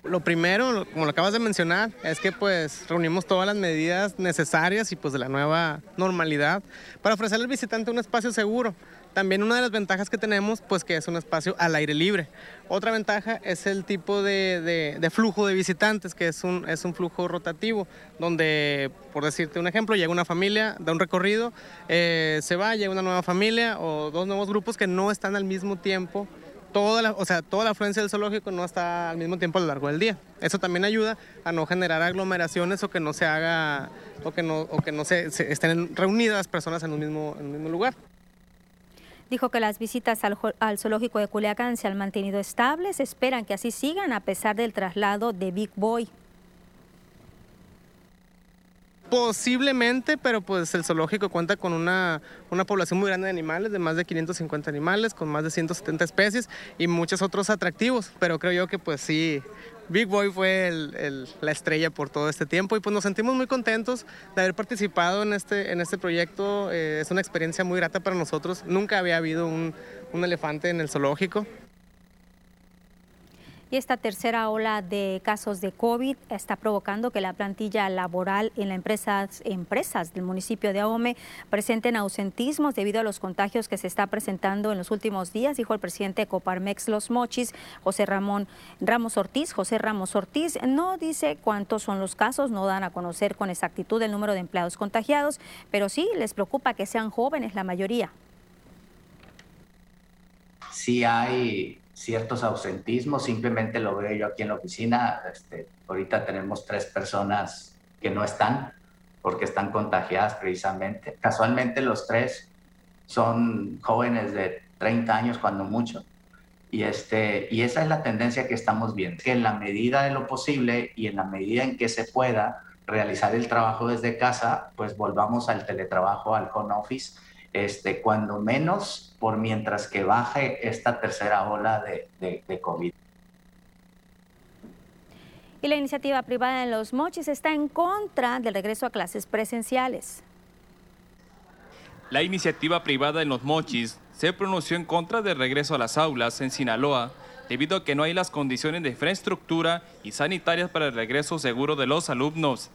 Lo 0.05 0.20
primero, 0.20 0.87
como 0.92 1.07
lo 1.07 1.11
acabas 1.11 1.33
de 1.33 1.38
mencionar, 1.38 1.90
es 2.03 2.20
que 2.20 2.31
pues 2.31 2.87
reunimos 2.87 3.25
todas 3.25 3.46
las 3.46 3.57
medidas 3.57 4.18
necesarias 4.18 4.92
y 4.92 4.96
pues 4.96 5.14
de 5.14 5.20
la 5.20 5.31
nueva 5.31 5.81
normalidad 5.96 6.62
para 7.01 7.14
ofrecerle 7.14 7.44
al 7.44 7.51
visitante 7.51 7.90
un 7.90 7.99
espacio 7.99 8.31
seguro. 8.31 8.75
También 9.14 9.42
una 9.42 9.57
de 9.57 9.62
las 9.62 9.73
ventajas 9.73 10.09
que 10.09 10.18
tenemos, 10.18 10.61
pues 10.61 10.85
que 10.85 10.96
es 10.96 11.09
un 11.09 11.16
espacio 11.16 11.57
al 11.59 11.75
aire 11.75 11.94
libre. 11.94 12.29
Otra 12.68 12.92
ventaja 12.92 13.40
es 13.42 13.66
el 13.66 13.85
tipo 13.85 14.23
de, 14.23 15.11
flujo 15.12 15.46
de 15.49 15.55
visitantes, 15.55 16.14
que 16.14 16.29
es 16.29 16.44
un, 16.44 16.64
flujo 16.94 17.27
rotativo, 17.27 17.88
donde, 18.20 18.92
por 19.12 19.25
decirte 19.25 19.59
un 19.59 19.66
ejemplo, 19.66 19.96
llega 19.96 20.12
una 20.12 20.25
familia, 20.25 20.77
da 20.79 20.92
un 20.92 21.01
recorrido, 21.01 21.53
eh, 21.88 22.38
se 22.42 22.55
va, 22.55 22.77
llega 22.77 22.92
una 22.92 23.03
nueva 23.03 23.25
familia 23.25 23.81
o 23.81 24.12
dos 24.12 24.29
nuevos 24.29 24.49
grupos 24.49 24.77
que 24.77 24.87
no 24.87 25.11
están 25.11 25.35
al 25.35 25.44
mismo 25.44 25.77
tiempo. 25.77 26.29
Toda 26.73 27.03
la, 27.03 27.11
o 27.11 27.25
sea, 27.25 27.42
toda 27.42 27.64
la 27.64 27.70
afluencia 27.70 28.01
del 28.01 28.11
zoológico 28.11 28.53
no 28.53 28.64
está 28.64 29.11
al 29.11 29.16
mismo 29.16 29.38
tiempo 29.38 29.59
a 29.59 29.62
lo 29.62 29.66
largo 29.66 29.88
del 29.88 29.99
día. 29.99 30.16
Eso 30.40 30.61
también 30.61 30.85
ayuda 30.85 31.18
a 31.42 31.51
no 31.51 31.66
generar 31.66 32.01
aglomeraciones 32.01 32.85
o 32.85 32.90
que 32.90 33.01
no 33.01 33.12
se 33.12 33.27
haga 33.27 33.90
o 34.23 34.31
que 34.31 34.42
no, 34.44 35.05
se, 35.05 35.27
estén 35.27 35.96
reunidas 35.96 36.46
personas 36.46 36.85
en 36.85 36.92
un 36.92 37.01
mismo 37.01 37.68
lugar. 37.68 37.94
Dijo 39.31 39.49
que 39.49 39.61
las 39.61 39.79
visitas 39.79 40.23
al, 40.25 40.79
zoológico 40.79 41.21
de 41.21 41.29
Culiacán 41.29 41.77
se 41.77 41.87
han 41.87 41.97
mantenido 41.97 42.40
estables, 42.40 42.99
esperan 42.99 43.45
que 43.45 43.55
así 43.55 43.71
sigan 43.71 44.12
a 44.12 44.19
pesar 44.19 44.57
del 44.57 44.73
traslado 44.73 45.33
de 45.33 45.53
Big 45.53 45.71
Boy. 45.77 46.09
Posiblemente, 49.09 50.16
pero 50.16 50.40
pues 50.40 50.75
el 50.75 50.85
zoológico 50.85 51.29
cuenta 51.29 51.57
con 51.57 51.73
una, 51.73 52.21
una, 52.51 52.64
población 52.64 52.99
muy 52.99 53.09
grande 53.09 53.27
de 53.27 53.31
animales, 53.31 53.71
de 53.71 53.79
más 53.79 53.97
de 53.97 54.05
550 54.05 54.69
animales, 54.69 55.14
con 55.14 55.29
más 55.29 55.45
de 55.45 55.51
170 55.51 56.05
especies 56.05 56.49
y 56.79 56.88
muchos 56.88 57.23
otros 57.23 57.51
atractivos, 57.51 58.12
pero 58.19 58.38
creo 58.38 58.53
yo 58.53 58.66
que 58.66 58.79
pues 58.79 59.01
sí, 59.01 59.43
Big 59.90 60.07
Boy 60.07 60.31
fue 60.31 60.70
la 61.40 61.50
estrella 61.50 61.90
por 61.90 62.11
todo 62.11 62.29
este 62.29 62.46
tiempo 62.46 62.76
y 62.76 62.81
pues 62.81 62.94
nos 62.94 63.03
sentimos 63.03 63.35
muy 63.35 63.48
contentos 63.48 64.07
de 64.37 64.42
haber 64.42 64.55
participado 64.55 65.24
en 65.24 65.33
este, 65.33 65.72
en 65.72 65.81
este 65.81 65.98
proyecto. 65.98 66.70
Eh, 66.70 67.00
es 67.00 67.11
una 67.11 67.20
experiencia 67.20 67.64
muy 67.64 67.76
grata 67.76 67.98
para 67.98 68.14
nosotros. 68.14 68.62
Nunca 68.66 69.00
había 69.00 69.16
habido 69.16 69.48
un, 69.48 69.74
un 70.12 70.24
elefante 70.24 70.68
en 70.68 70.81
el 70.81 70.88
zoológico. 70.88 71.44
Y 73.72 73.76
esta 73.76 73.96
tercera 73.96 74.50
ola 74.50 74.83
de 74.83 75.20
casos 75.24 75.61
de 75.61 75.70
COVID 75.70 76.16
está 76.28 76.56
provocando 76.56 77.12
que 77.12 77.20
la 77.20 77.35
plantilla 77.35 77.88
laboral 77.88 78.50
en 78.56 78.68
las 78.68 78.76
empresas, 78.76 79.42
empresas 79.44 80.12
del 80.12 80.24
municipio 80.24 80.72
de 80.72 80.80
Ahome 80.80 81.16
presenten 81.50 81.94
ausentismos 81.94 82.74
debido 82.74 82.98
a 82.98 83.04
los 83.04 83.20
contagios 83.20 83.68
que 83.68 83.76
se 83.76 83.87
está 83.87 84.09
presentando 84.09 84.72
en 84.72 84.78
los 84.78 84.90
últimos 84.90 85.33
días, 85.33 85.56
dijo 85.56 85.72
el 85.72 85.78
presidente 85.78 86.22
de 86.22 86.26
Coparmex 86.26 86.88
Los 86.88 87.11
Mochis, 87.11 87.54
José 87.85 88.06
Ramón 88.06 88.48
Ramos 88.80 89.16
Ortiz. 89.16 89.52
José 89.52 89.78
Ramos 89.78 90.16
Ortiz 90.16 90.59
no 90.66 90.98
dice 90.98 91.38
cuántos 91.40 91.85
son 91.85 92.00
los 92.00 92.16
casos, 92.16 92.50
no 92.50 92.66
dan 92.66 92.83
a 92.83 92.90
conocer 92.90 93.37
con 93.37 93.50
exactitud 93.50 94.02
el 94.02 94.11
número 94.11 94.33
de 94.33 94.40
empleados 94.40 94.76
contagiados, 94.76 95.38
pero 95.70 95.88
sí 95.88 96.09
les 96.16 96.35
preocupa 96.35 96.74
que 96.74 96.87
sean 96.87 97.11
jóvenes 97.11 97.54
la 97.54 97.62
mayoría. 97.62 98.11
Sí 100.72 101.04
hay 101.04 101.78
ciertos 102.01 102.43
ausentismos, 102.43 103.25
simplemente 103.25 103.79
lo 103.79 103.95
veo 103.95 104.13
yo 104.15 104.27
aquí 104.27 104.41
en 104.43 104.49
la 104.49 104.55
oficina. 104.55 105.21
Este, 105.31 105.67
ahorita 105.87 106.25
tenemos 106.25 106.65
tres 106.65 106.87
personas 106.87 107.75
que 108.01 108.11
no 108.11 108.25
están 108.25 108.73
porque 109.21 109.45
están 109.45 109.71
contagiadas 109.71 110.35
precisamente. 110.37 111.19
Casualmente 111.21 111.83
los 111.83 112.07
tres 112.07 112.49
son 113.05 113.81
jóvenes 113.83 114.33
de 114.33 114.63
30 114.79 115.15
años 115.15 115.37
cuando 115.37 115.65
mucho. 115.65 116.03
Y, 116.71 116.85
este, 116.85 117.49
y 117.51 117.63
esa 117.63 117.83
es 117.83 117.89
la 117.89 118.03
tendencia 118.03 118.49
que 118.49 118.55
estamos 118.55 118.95
viendo, 118.95 119.23
que 119.23 119.33
en 119.33 119.43
la 119.43 119.55
medida 119.55 120.05
de 120.05 120.11
lo 120.11 120.27
posible 120.27 120.93
y 120.97 121.07
en 121.07 121.17
la 121.17 121.25
medida 121.25 121.65
en 121.65 121.77
que 121.77 121.91
se 121.91 122.05
pueda 122.05 122.63
realizar 122.87 123.35
el 123.35 123.47
trabajo 123.47 123.89
desde 123.89 124.17
casa, 124.17 124.71
pues 124.75 124.97
volvamos 124.97 125.51
al 125.51 125.67
teletrabajo, 125.67 126.35
al 126.35 126.49
home 126.55 126.73
office 126.73 127.19
este, 127.53 128.01
cuando 128.01 128.41
menos 128.41 129.15
por 129.19 129.37
mientras 129.37 129.89
que 129.89 130.05
baje 130.05 130.69
esta 130.69 131.01
tercera 131.01 131.49
ola 131.51 131.83
de, 131.83 132.43
de, 132.47 132.61
COVID. 132.61 132.93
Y 135.63 135.69
la 135.69 135.77
iniciativa 135.77 136.23
privada 136.23 136.63
en 136.63 136.71
Los 136.71 136.93
Mochis 136.93 137.29
está 137.29 137.53
en 137.53 137.69
contra 137.69 138.41
del 138.41 138.55
regreso 138.55 138.87
a 138.87 138.91
clases 138.91 139.27
presenciales. 139.27 140.23
La 142.09 142.23
iniciativa 142.23 142.83
privada 142.83 143.21
en 143.23 143.29
Los 143.29 143.43
Mochis 143.43 143.99
se 144.13 144.33
pronunció 144.33 144.77
en 144.77 144.85
contra 144.85 145.23
del 145.23 145.39
regreso 145.39 145.75
a 145.75 145.79
las 145.79 145.99
aulas 145.99 146.41
en 146.41 146.51
Sinaloa 146.51 147.13
debido 147.49 147.77
a 147.77 147.85
que 147.85 147.95
no 147.95 148.05
hay 148.05 148.15
las 148.15 148.31
condiciones 148.31 148.83
de 148.83 148.91
infraestructura 148.91 149.83
y 150.03 150.13
sanitarias 150.13 150.71
para 150.71 150.87
el 150.87 150.95
regreso 150.95 151.39
seguro 151.39 151.75
de 151.77 151.87
los 151.87 152.09
alumnos. 152.09 152.71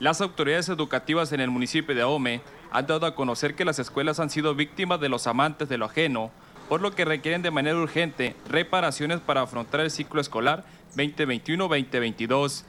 Las 0.00 0.20
autoridades 0.20 0.68
educativas 0.68 1.32
en 1.32 1.40
el 1.40 1.50
municipio 1.50 1.94
de 1.94 2.02
Ahome 2.02 2.40
han 2.72 2.86
dado 2.86 3.06
a 3.06 3.14
conocer 3.14 3.54
que 3.54 3.66
las 3.66 3.78
escuelas 3.78 4.18
han 4.18 4.30
sido 4.30 4.54
víctimas 4.54 4.98
de 5.00 5.10
los 5.10 5.26
amantes 5.26 5.68
de 5.68 5.76
lo 5.76 5.84
ajeno, 5.84 6.30
por 6.68 6.80
lo 6.80 6.92
que 6.92 7.04
requieren 7.04 7.42
de 7.42 7.50
manera 7.50 7.76
urgente 7.76 8.34
reparaciones 8.48 9.20
para 9.20 9.42
afrontar 9.42 9.80
el 9.80 9.90
ciclo 9.90 10.20
escolar 10.20 10.64
2021-2022. 10.96 12.64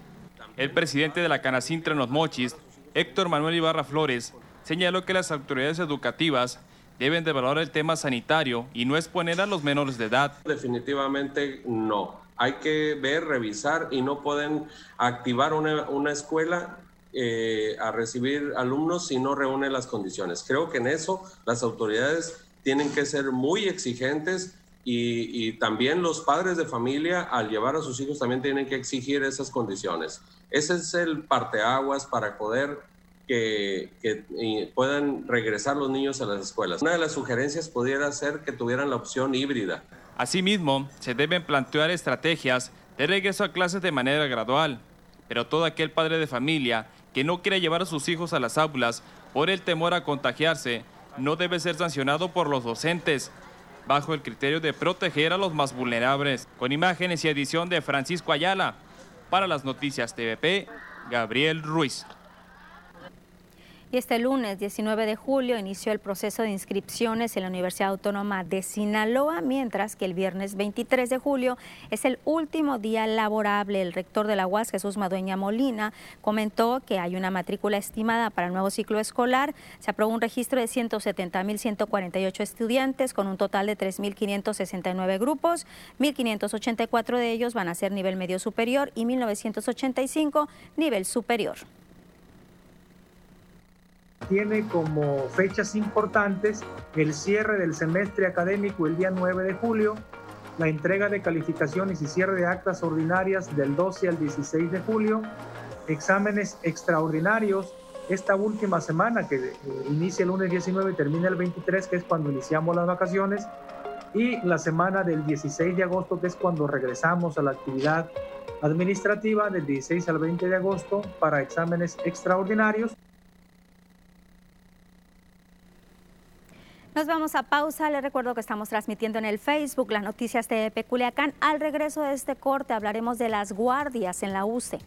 El 0.57 0.71
presidente 0.71 1.21
de 1.21 1.29
la 1.29 1.41
Canacintra 1.41 1.93
en 1.93 1.99
los 1.99 2.09
Mochis, 2.09 2.55
Héctor 2.93 3.29
Manuel 3.29 3.55
Ibarra 3.55 3.85
Flores, 3.85 4.33
señaló 4.63 5.05
que 5.05 5.13
las 5.13 5.31
autoridades 5.31 5.79
educativas 5.79 6.59
deben 6.99 7.23
de 7.23 7.31
valorar 7.31 7.59
el 7.59 7.71
tema 7.71 7.95
sanitario 7.95 8.67
y 8.73 8.85
no 8.85 8.97
exponer 8.97 9.39
a 9.39 9.45
los 9.45 9.63
menores 9.63 9.97
de 9.97 10.05
edad. 10.05 10.33
Definitivamente 10.43 11.61
no. 11.65 12.21
Hay 12.35 12.53
que 12.53 12.97
ver, 13.01 13.25
revisar 13.25 13.87
y 13.89 14.01
no 14.01 14.21
pueden 14.21 14.65
activar 14.97 15.53
una, 15.53 15.83
una 15.89 16.11
escuela 16.11 16.77
eh, 17.13 17.75
a 17.79 17.91
recibir 17.91 18.53
alumnos 18.57 19.07
si 19.07 19.19
no 19.19 19.35
reúne 19.35 19.69
las 19.69 19.87
condiciones. 19.87 20.43
Creo 20.47 20.69
que 20.69 20.79
en 20.79 20.87
eso 20.87 21.23
las 21.45 21.61
autoridades 21.61 22.43
tienen 22.63 22.91
que 22.91 23.05
ser 23.05 23.31
muy 23.31 23.65
exigentes 23.65 24.55
y, 24.85 25.53
también 25.59 26.01
los 26.01 26.21
padres 26.21 26.57
de 26.57 26.65
familia 26.65 27.21
al 27.21 27.49
llevar 27.49 27.75
a 27.75 27.81
sus 27.81 27.99
hijos 28.01 28.19
también 28.19 28.41
tienen 28.41 28.65
que 28.65 28.75
exigir 28.75 29.23
esas 29.23 29.49
condiciones. 29.49 30.21
Ese 30.49 30.75
es 30.75 30.93
el 30.93 31.23
parteaguas 31.23 32.05
para 32.05 32.37
poder 32.37 32.79
que, 33.27 33.91
que 34.01 34.71
puedan 34.75 35.27
regresar 35.27 35.77
los 35.77 35.89
niños 35.89 36.19
a 36.21 36.25
las 36.25 36.41
escuelas. 36.41 36.81
Una 36.81 36.91
de 36.91 36.97
las 36.97 37.13
sugerencias 37.13 37.69
pudiera 37.69 38.11
ser 38.11 38.39
que 38.39 38.51
tuvieran 38.51 38.89
la 38.89 38.97
opción 38.97 39.35
híbrida. 39.35 39.83
Asimismo, 40.17 40.89
se 40.99 41.13
deben 41.13 41.45
plantear 41.45 41.89
estrategias 41.89 42.71
de 42.97 43.07
regreso 43.07 43.43
a 43.43 43.53
clases 43.53 43.81
de 43.81 43.91
manera 43.91 44.27
gradual, 44.27 44.79
pero 45.33 45.47
todo 45.47 45.65
aquel 45.65 45.89
padre 45.89 46.19
de 46.19 46.27
familia 46.27 46.85
que 47.11 47.23
no 47.23 47.41
quiere 47.41 47.59
llevar 47.59 47.81
a 47.81 47.87
sus 47.87 48.07
hijos 48.07 48.33
a 48.33 48.39
las 48.39 48.59
aulas 48.59 49.01
por 49.33 49.49
el 49.49 49.63
temor 49.63 49.95
a 49.95 50.03
contagiarse 50.03 50.83
no 51.17 51.35
debe 51.35 51.59
ser 51.59 51.73
sancionado 51.73 52.29
por 52.29 52.47
los 52.47 52.63
docentes, 52.63 53.31
bajo 53.87 54.13
el 54.13 54.21
criterio 54.21 54.59
de 54.59 54.73
proteger 54.73 55.33
a 55.33 55.39
los 55.39 55.51
más 55.51 55.75
vulnerables. 55.75 56.47
Con 56.59 56.71
imágenes 56.71 57.25
y 57.25 57.29
edición 57.29 57.67
de 57.67 57.81
Francisco 57.81 58.31
Ayala, 58.31 58.75
para 59.31 59.47
las 59.47 59.65
noticias 59.65 60.13
TVP, 60.13 60.67
Gabriel 61.09 61.63
Ruiz. 61.63 62.05
Y 63.93 63.97
este 63.97 64.17
lunes 64.17 64.57
19 64.57 65.05
de 65.05 65.15
julio 65.15 65.55
inició 65.55 65.91
el 65.91 65.99
proceso 65.99 66.41
de 66.41 66.49
inscripciones 66.49 67.37
en 67.37 67.43
la 67.43 67.49
Universidad 67.49 67.89
Autónoma 67.89 68.43
de 68.43 68.63
Sinaloa, 68.63 69.41
mientras 69.41 69.95
que 69.95 70.05
el 70.05 70.15
viernes 70.15 70.55
23 70.55 71.11
de 71.11 71.19
julio 71.19 71.59
es 71.91 72.03
el 72.03 72.17
último 72.25 72.79
día 72.79 73.05
laborable. 73.05 73.83
El 73.83 73.93
rector 73.93 74.25
de 74.25 74.35
la 74.35 74.47
UAS, 74.47 74.71
Jesús 74.71 74.97
Madueña 74.97 75.37
Molina, 75.37 75.93
comentó 76.21 76.81
que 76.83 76.97
hay 76.97 77.15
una 77.15 77.29
matrícula 77.29 77.77
estimada 77.77 78.31
para 78.31 78.47
el 78.47 78.53
nuevo 78.53 78.71
ciclo 78.71 78.99
escolar. 78.99 79.53
Se 79.77 79.91
aprobó 79.91 80.11
un 80.11 80.21
registro 80.21 80.59
de 80.59 80.65
170.148 80.65 82.39
estudiantes 82.41 83.13
con 83.13 83.27
un 83.27 83.37
total 83.37 83.67
de 83.67 83.77
3.569 83.77 85.19
grupos. 85.19 85.67
1.584 85.99 87.17
de 87.17 87.31
ellos 87.31 87.53
van 87.53 87.67
a 87.67 87.75
ser 87.75 87.91
nivel 87.91 88.15
medio 88.15 88.39
superior 88.39 88.91
y 88.95 89.05
1.985 89.05 90.47
nivel 90.77 91.05
superior 91.05 91.57
tiene 94.29 94.67
como 94.67 95.27
fechas 95.29 95.75
importantes 95.75 96.61
el 96.95 97.13
cierre 97.13 97.57
del 97.57 97.73
semestre 97.73 98.27
académico 98.27 98.87
el 98.87 98.97
día 98.97 99.11
9 99.11 99.43
de 99.43 99.53
julio, 99.53 99.95
la 100.57 100.67
entrega 100.67 101.09
de 101.09 101.21
calificaciones 101.21 102.01
y 102.01 102.07
cierre 102.07 102.35
de 102.35 102.45
actas 102.45 102.83
ordinarias 102.83 103.55
del 103.55 103.75
12 103.75 104.09
al 104.09 104.19
16 104.19 104.71
de 104.71 104.79
julio, 104.79 105.21
exámenes 105.87 106.57
extraordinarios 106.63 107.73
esta 108.09 108.35
última 108.35 108.81
semana 108.81 109.27
que 109.27 109.35
eh, 109.35 109.53
inicia 109.89 110.23
el 110.23 110.29
lunes 110.29 110.51
19 110.51 110.91
y 110.91 110.95
termina 110.95 111.29
el 111.29 111.35
23, 111.35 111.87
que 111.87 111.95
es 111.97 112.03
cuando 112.03 112.31
iniciamos 112.31 112.75
las 112.75 112.85
vacaciones, 112.85 113.47
y 114.13 114.39
la 114.45 114.57
semana 114.57 115.03
del 115.03 115.25
16 115.25 115.75
de 115.75 115.83
agosto, 115.83 116.19
que 116.19 116.27
es 116.27 116.35
cuando 116.35 116.67
regresamos 116.67 117.37
a 117.37 117.41
la 117.41 117.51
actividad 117.51 118.09
administrativa 118.61 119.49
del 119.49 119.65
16 119.65 120.07
al 120.09 120.19
20 120.19 120.47
de 120.47 120.55
agosto 120.55 121.01
para 121.19 121.41
exámenes 121.41 121.97
extraordinarios. 122.05 122.95
Nos 126.95 127.07
vamos 127.07 127.33
a 127.33 127.41
pausa. 127.41 127.89
Les 127.89 128.03
recuerdo 128.03 128.35
que 128.35 128.41
estamos 128.41 128.69
transmitiendo 128.69 129.17
en 129.17 129.25
el 129.25 129.39
Facebook 129.39 129.91
las 129.91 130.03
noticias 130.03 130.47
de 130.47 130.69
Peculiacán. 130.69 131.33
Al 131.41 131.59
regreso 131.59 132.03
de 132.03 132.13
este 132.13 132.35
corte 132.35 132.73
hablaremos 132.73 133.17
de 133.17 133.29
las 133.29 133.51
guardias 133.51 134.21
en 134.21 134.31
la 134.31 134.45
UCE. 134.45 134.77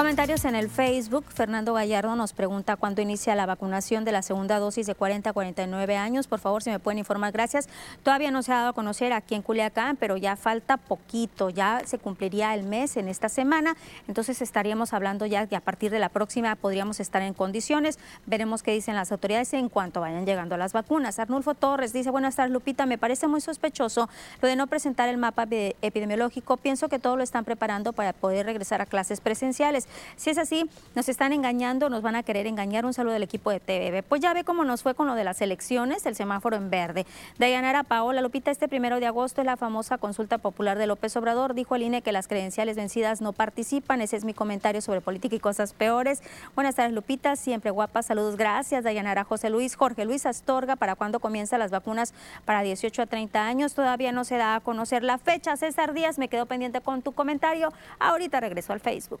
Comentarios 0.00 0.46
en 0.46 0.54
el 0.54 0.70
Facebook. 0.70 1.26
Fernando 1.28 1.74
Gallardo 1.74 2.16
nos 2.16 2.32
pregunta 2.32 2.76
cuándo 2.76 3.02
inicia 3.02 3.34
la 3.34 3.44
vacunación 3.44 4.02
de 4.02 4.12
la 4.12 4.22
segunda 4.22 4.58
dosis 4.58 4.86
de 4.86 4.94
40 4.94 5.28
a 5.28 5.32
49 5.34 5.94
años. 5.98 6.26
Por 6.26 6.38
favor, 6.38 6.62
si 6.62 6.70
me 6.70 6.78
pueden 6.78 6.96
informar, 6.96 7.32
gracias. 7.32 7.68
Todavía 8.02 8.30
no 8.30 8.42
se 8.42 8.50
ha 8.50 8.56
dado 8.56 8.70
a 8.70 8.72
conocer 8.72 9.12
aquí 9.12 9.34
en 9.34 9.42
Culiacán, 9.42 9.98
pero 9.98 10.16
ya 10.16 10.36
falta 10.36 10.78
poquito. 10.78 11.50
Ya 11.50 11.82
se 11.84 11.98
cumpliría 11.98 12.54
el 12.54 12.62
mes 12.62 12.96
en 12.96 13.08
esta 13.08 13.28
semana. 13.28 13.76
Entonces 14.08 14.40
estaríamos 14.40 14.94
hablando 14.94 15.26
ya 15.26 15.46
que 15.46 15.54
a 15.54 15.60
partir 15.60 15.90
de 15.90 15.98
la 15.98 16.08
próxima 16.08 16.56
podríamos 16.56 16.98
estar 16.98 17.20
en 17.20 17.34
condiciones. 17.34 17.98
Veremos 18.24 18.62
qué 18.62 18.72
dicen 18.72 18.96
las 18.96 19.12
autoridades 19.12 19.52
en 19.52 19.68
cuanto 19.68 20.00
vayan 20.00 20.24
llegando 20.24 20.56
las 20.56 20.72
vacunas. 20.72 21.18
Arnulfo 21.18 21.52
Torres 21.52 21.92
dice, 21.92 22.08
buenas 22.08 22.36
tardes 22.36 22.52
Lupita, 22.52 22.86
me 22.86 22.96
parece 22.96 23.26
muy 23.26 23.42
sospechoso 23.42 24.08
lo 24.40 24.48
de 24.48 24.56
no 24.56 24.66
presentar 24.66 25.10
el 25.10 25.18
mapa 25.18 25.46
epidemiológico. 25.50 26.56
Pienso 26.56 26.88
que 26.88 26.98
todo 26.98 27.16
lo 27.16 27.22
están 27.22 27.44
preparando 27.44 27.92
para 27.92 28.14
poder 28.14 28.46
regresar 28.46 28.80
a 28.80 28.86
clases 28.86 29.20
presenciales 29.20 29.89
Si 30.16 30.30
es 30.30 30.38
así, 30.38 30.68
nos 30.94 31.08
están 31.08 31.32
engañando, 31.32 31.88
nos 31.88 32.02
van 32.02 32.16
a 32.16 32.22
querer 32.22 32.46
engañar. 32.46 32.84
Un 32.84 32.94
saludo 32.94 33.14
del 33.14 33.22
equipo 33.22 33.50
de 33.50 33.60
TVB. 33.60 34.02
Pues 34.02 34.20
ya 34.20 34.34
ve 34.34 34.44
cómo 34.44 34.64
nos 34.64 34.82
fue 34.82 34.94
con 34.94 35.06
lo 35.06 35.14
de 35.14 35.24
las 35.24 35.40
elecciones, 35.40 36.06
el 36.06 36.14
semáforo 36.14 36.56
en 36.56 36.70
verde. 36.70 37.06
Dayanara 37.38 37.82
Paola 37.82 38.20
Lupita, 38.20 38.50
este 38.50 38.68
primero 38.68 39.00
de 39.00 39.06
agosto 39.06 39.40
es 39.40 39.46
la 39.46 39.56
famosa 39.56 39.98
consulta 39.98 40.38
popular 40.38 40.78
de 40.78 40.86
López 40.86 41.16
Obrador. 41.16 41.54
Dijo 41.54 41.74
el 41.76 41.82
INE 41.82 42.02
que 42.02 42.12
las 42.12 42.28
credenciales 42.28 42.76
vencidas 42.76 43.20
no 43.20 43.32
participan. 43.32 44.00
Ese 44.00 44.16
es 44.16 44.24
mi 44.24 44.34
comentario 44.34 44.80
sobre 44.80 45.00
política 45.00 45.36
y 45.36 45.40
cosas 45.40 45.72
peores. 45.72 46.22
Buenas 46.54 46.74
tardes, 46.74 46.92
Lupita. 46.92 47.36
Siempre 47.36 47.70
guapa. 47.70 48.02
Saludos. 48.02 48.36
Gracias, 48.36 48.84
Dayanara. 48.84 49.24
José 49.24 49.50
Luis. 49.50 49.76
Jorge 49.76 50.04
Luis 50.04 50.26
Astorga, 50.26 50.76
¿para 50.76 50.94
cuándo 50.94 51.20
comienzan 51.20 51.58
las 51.58 51.70
vacunas 51.70 52.14
para 52.44 52.62
18 52.62 53.02
a 53.02 53.06
30 53.06 53.44
años? 53.44 53.74
Todavía 53.74 54.12
no 54.12 54.24
se 54.24 54.36
da 54.36 54.56
a 54.56 54.60
conocer 54.60 55.02
la 55.02 55.18
fecha. 55.18 55.56
César 55.56 55.94
Díaz, 55.94 56.18
me 56.18 56.28
quedo 56.28 56.46
pendiente 56.46 56.80
con 56.80 57.02
tu 57.02 57.12
comentario. 57.12 57.72
Ahorita 57.98 58.40
regreso 58.40 58.72
al 58.72 58.80
Facebook. 58.80 59.20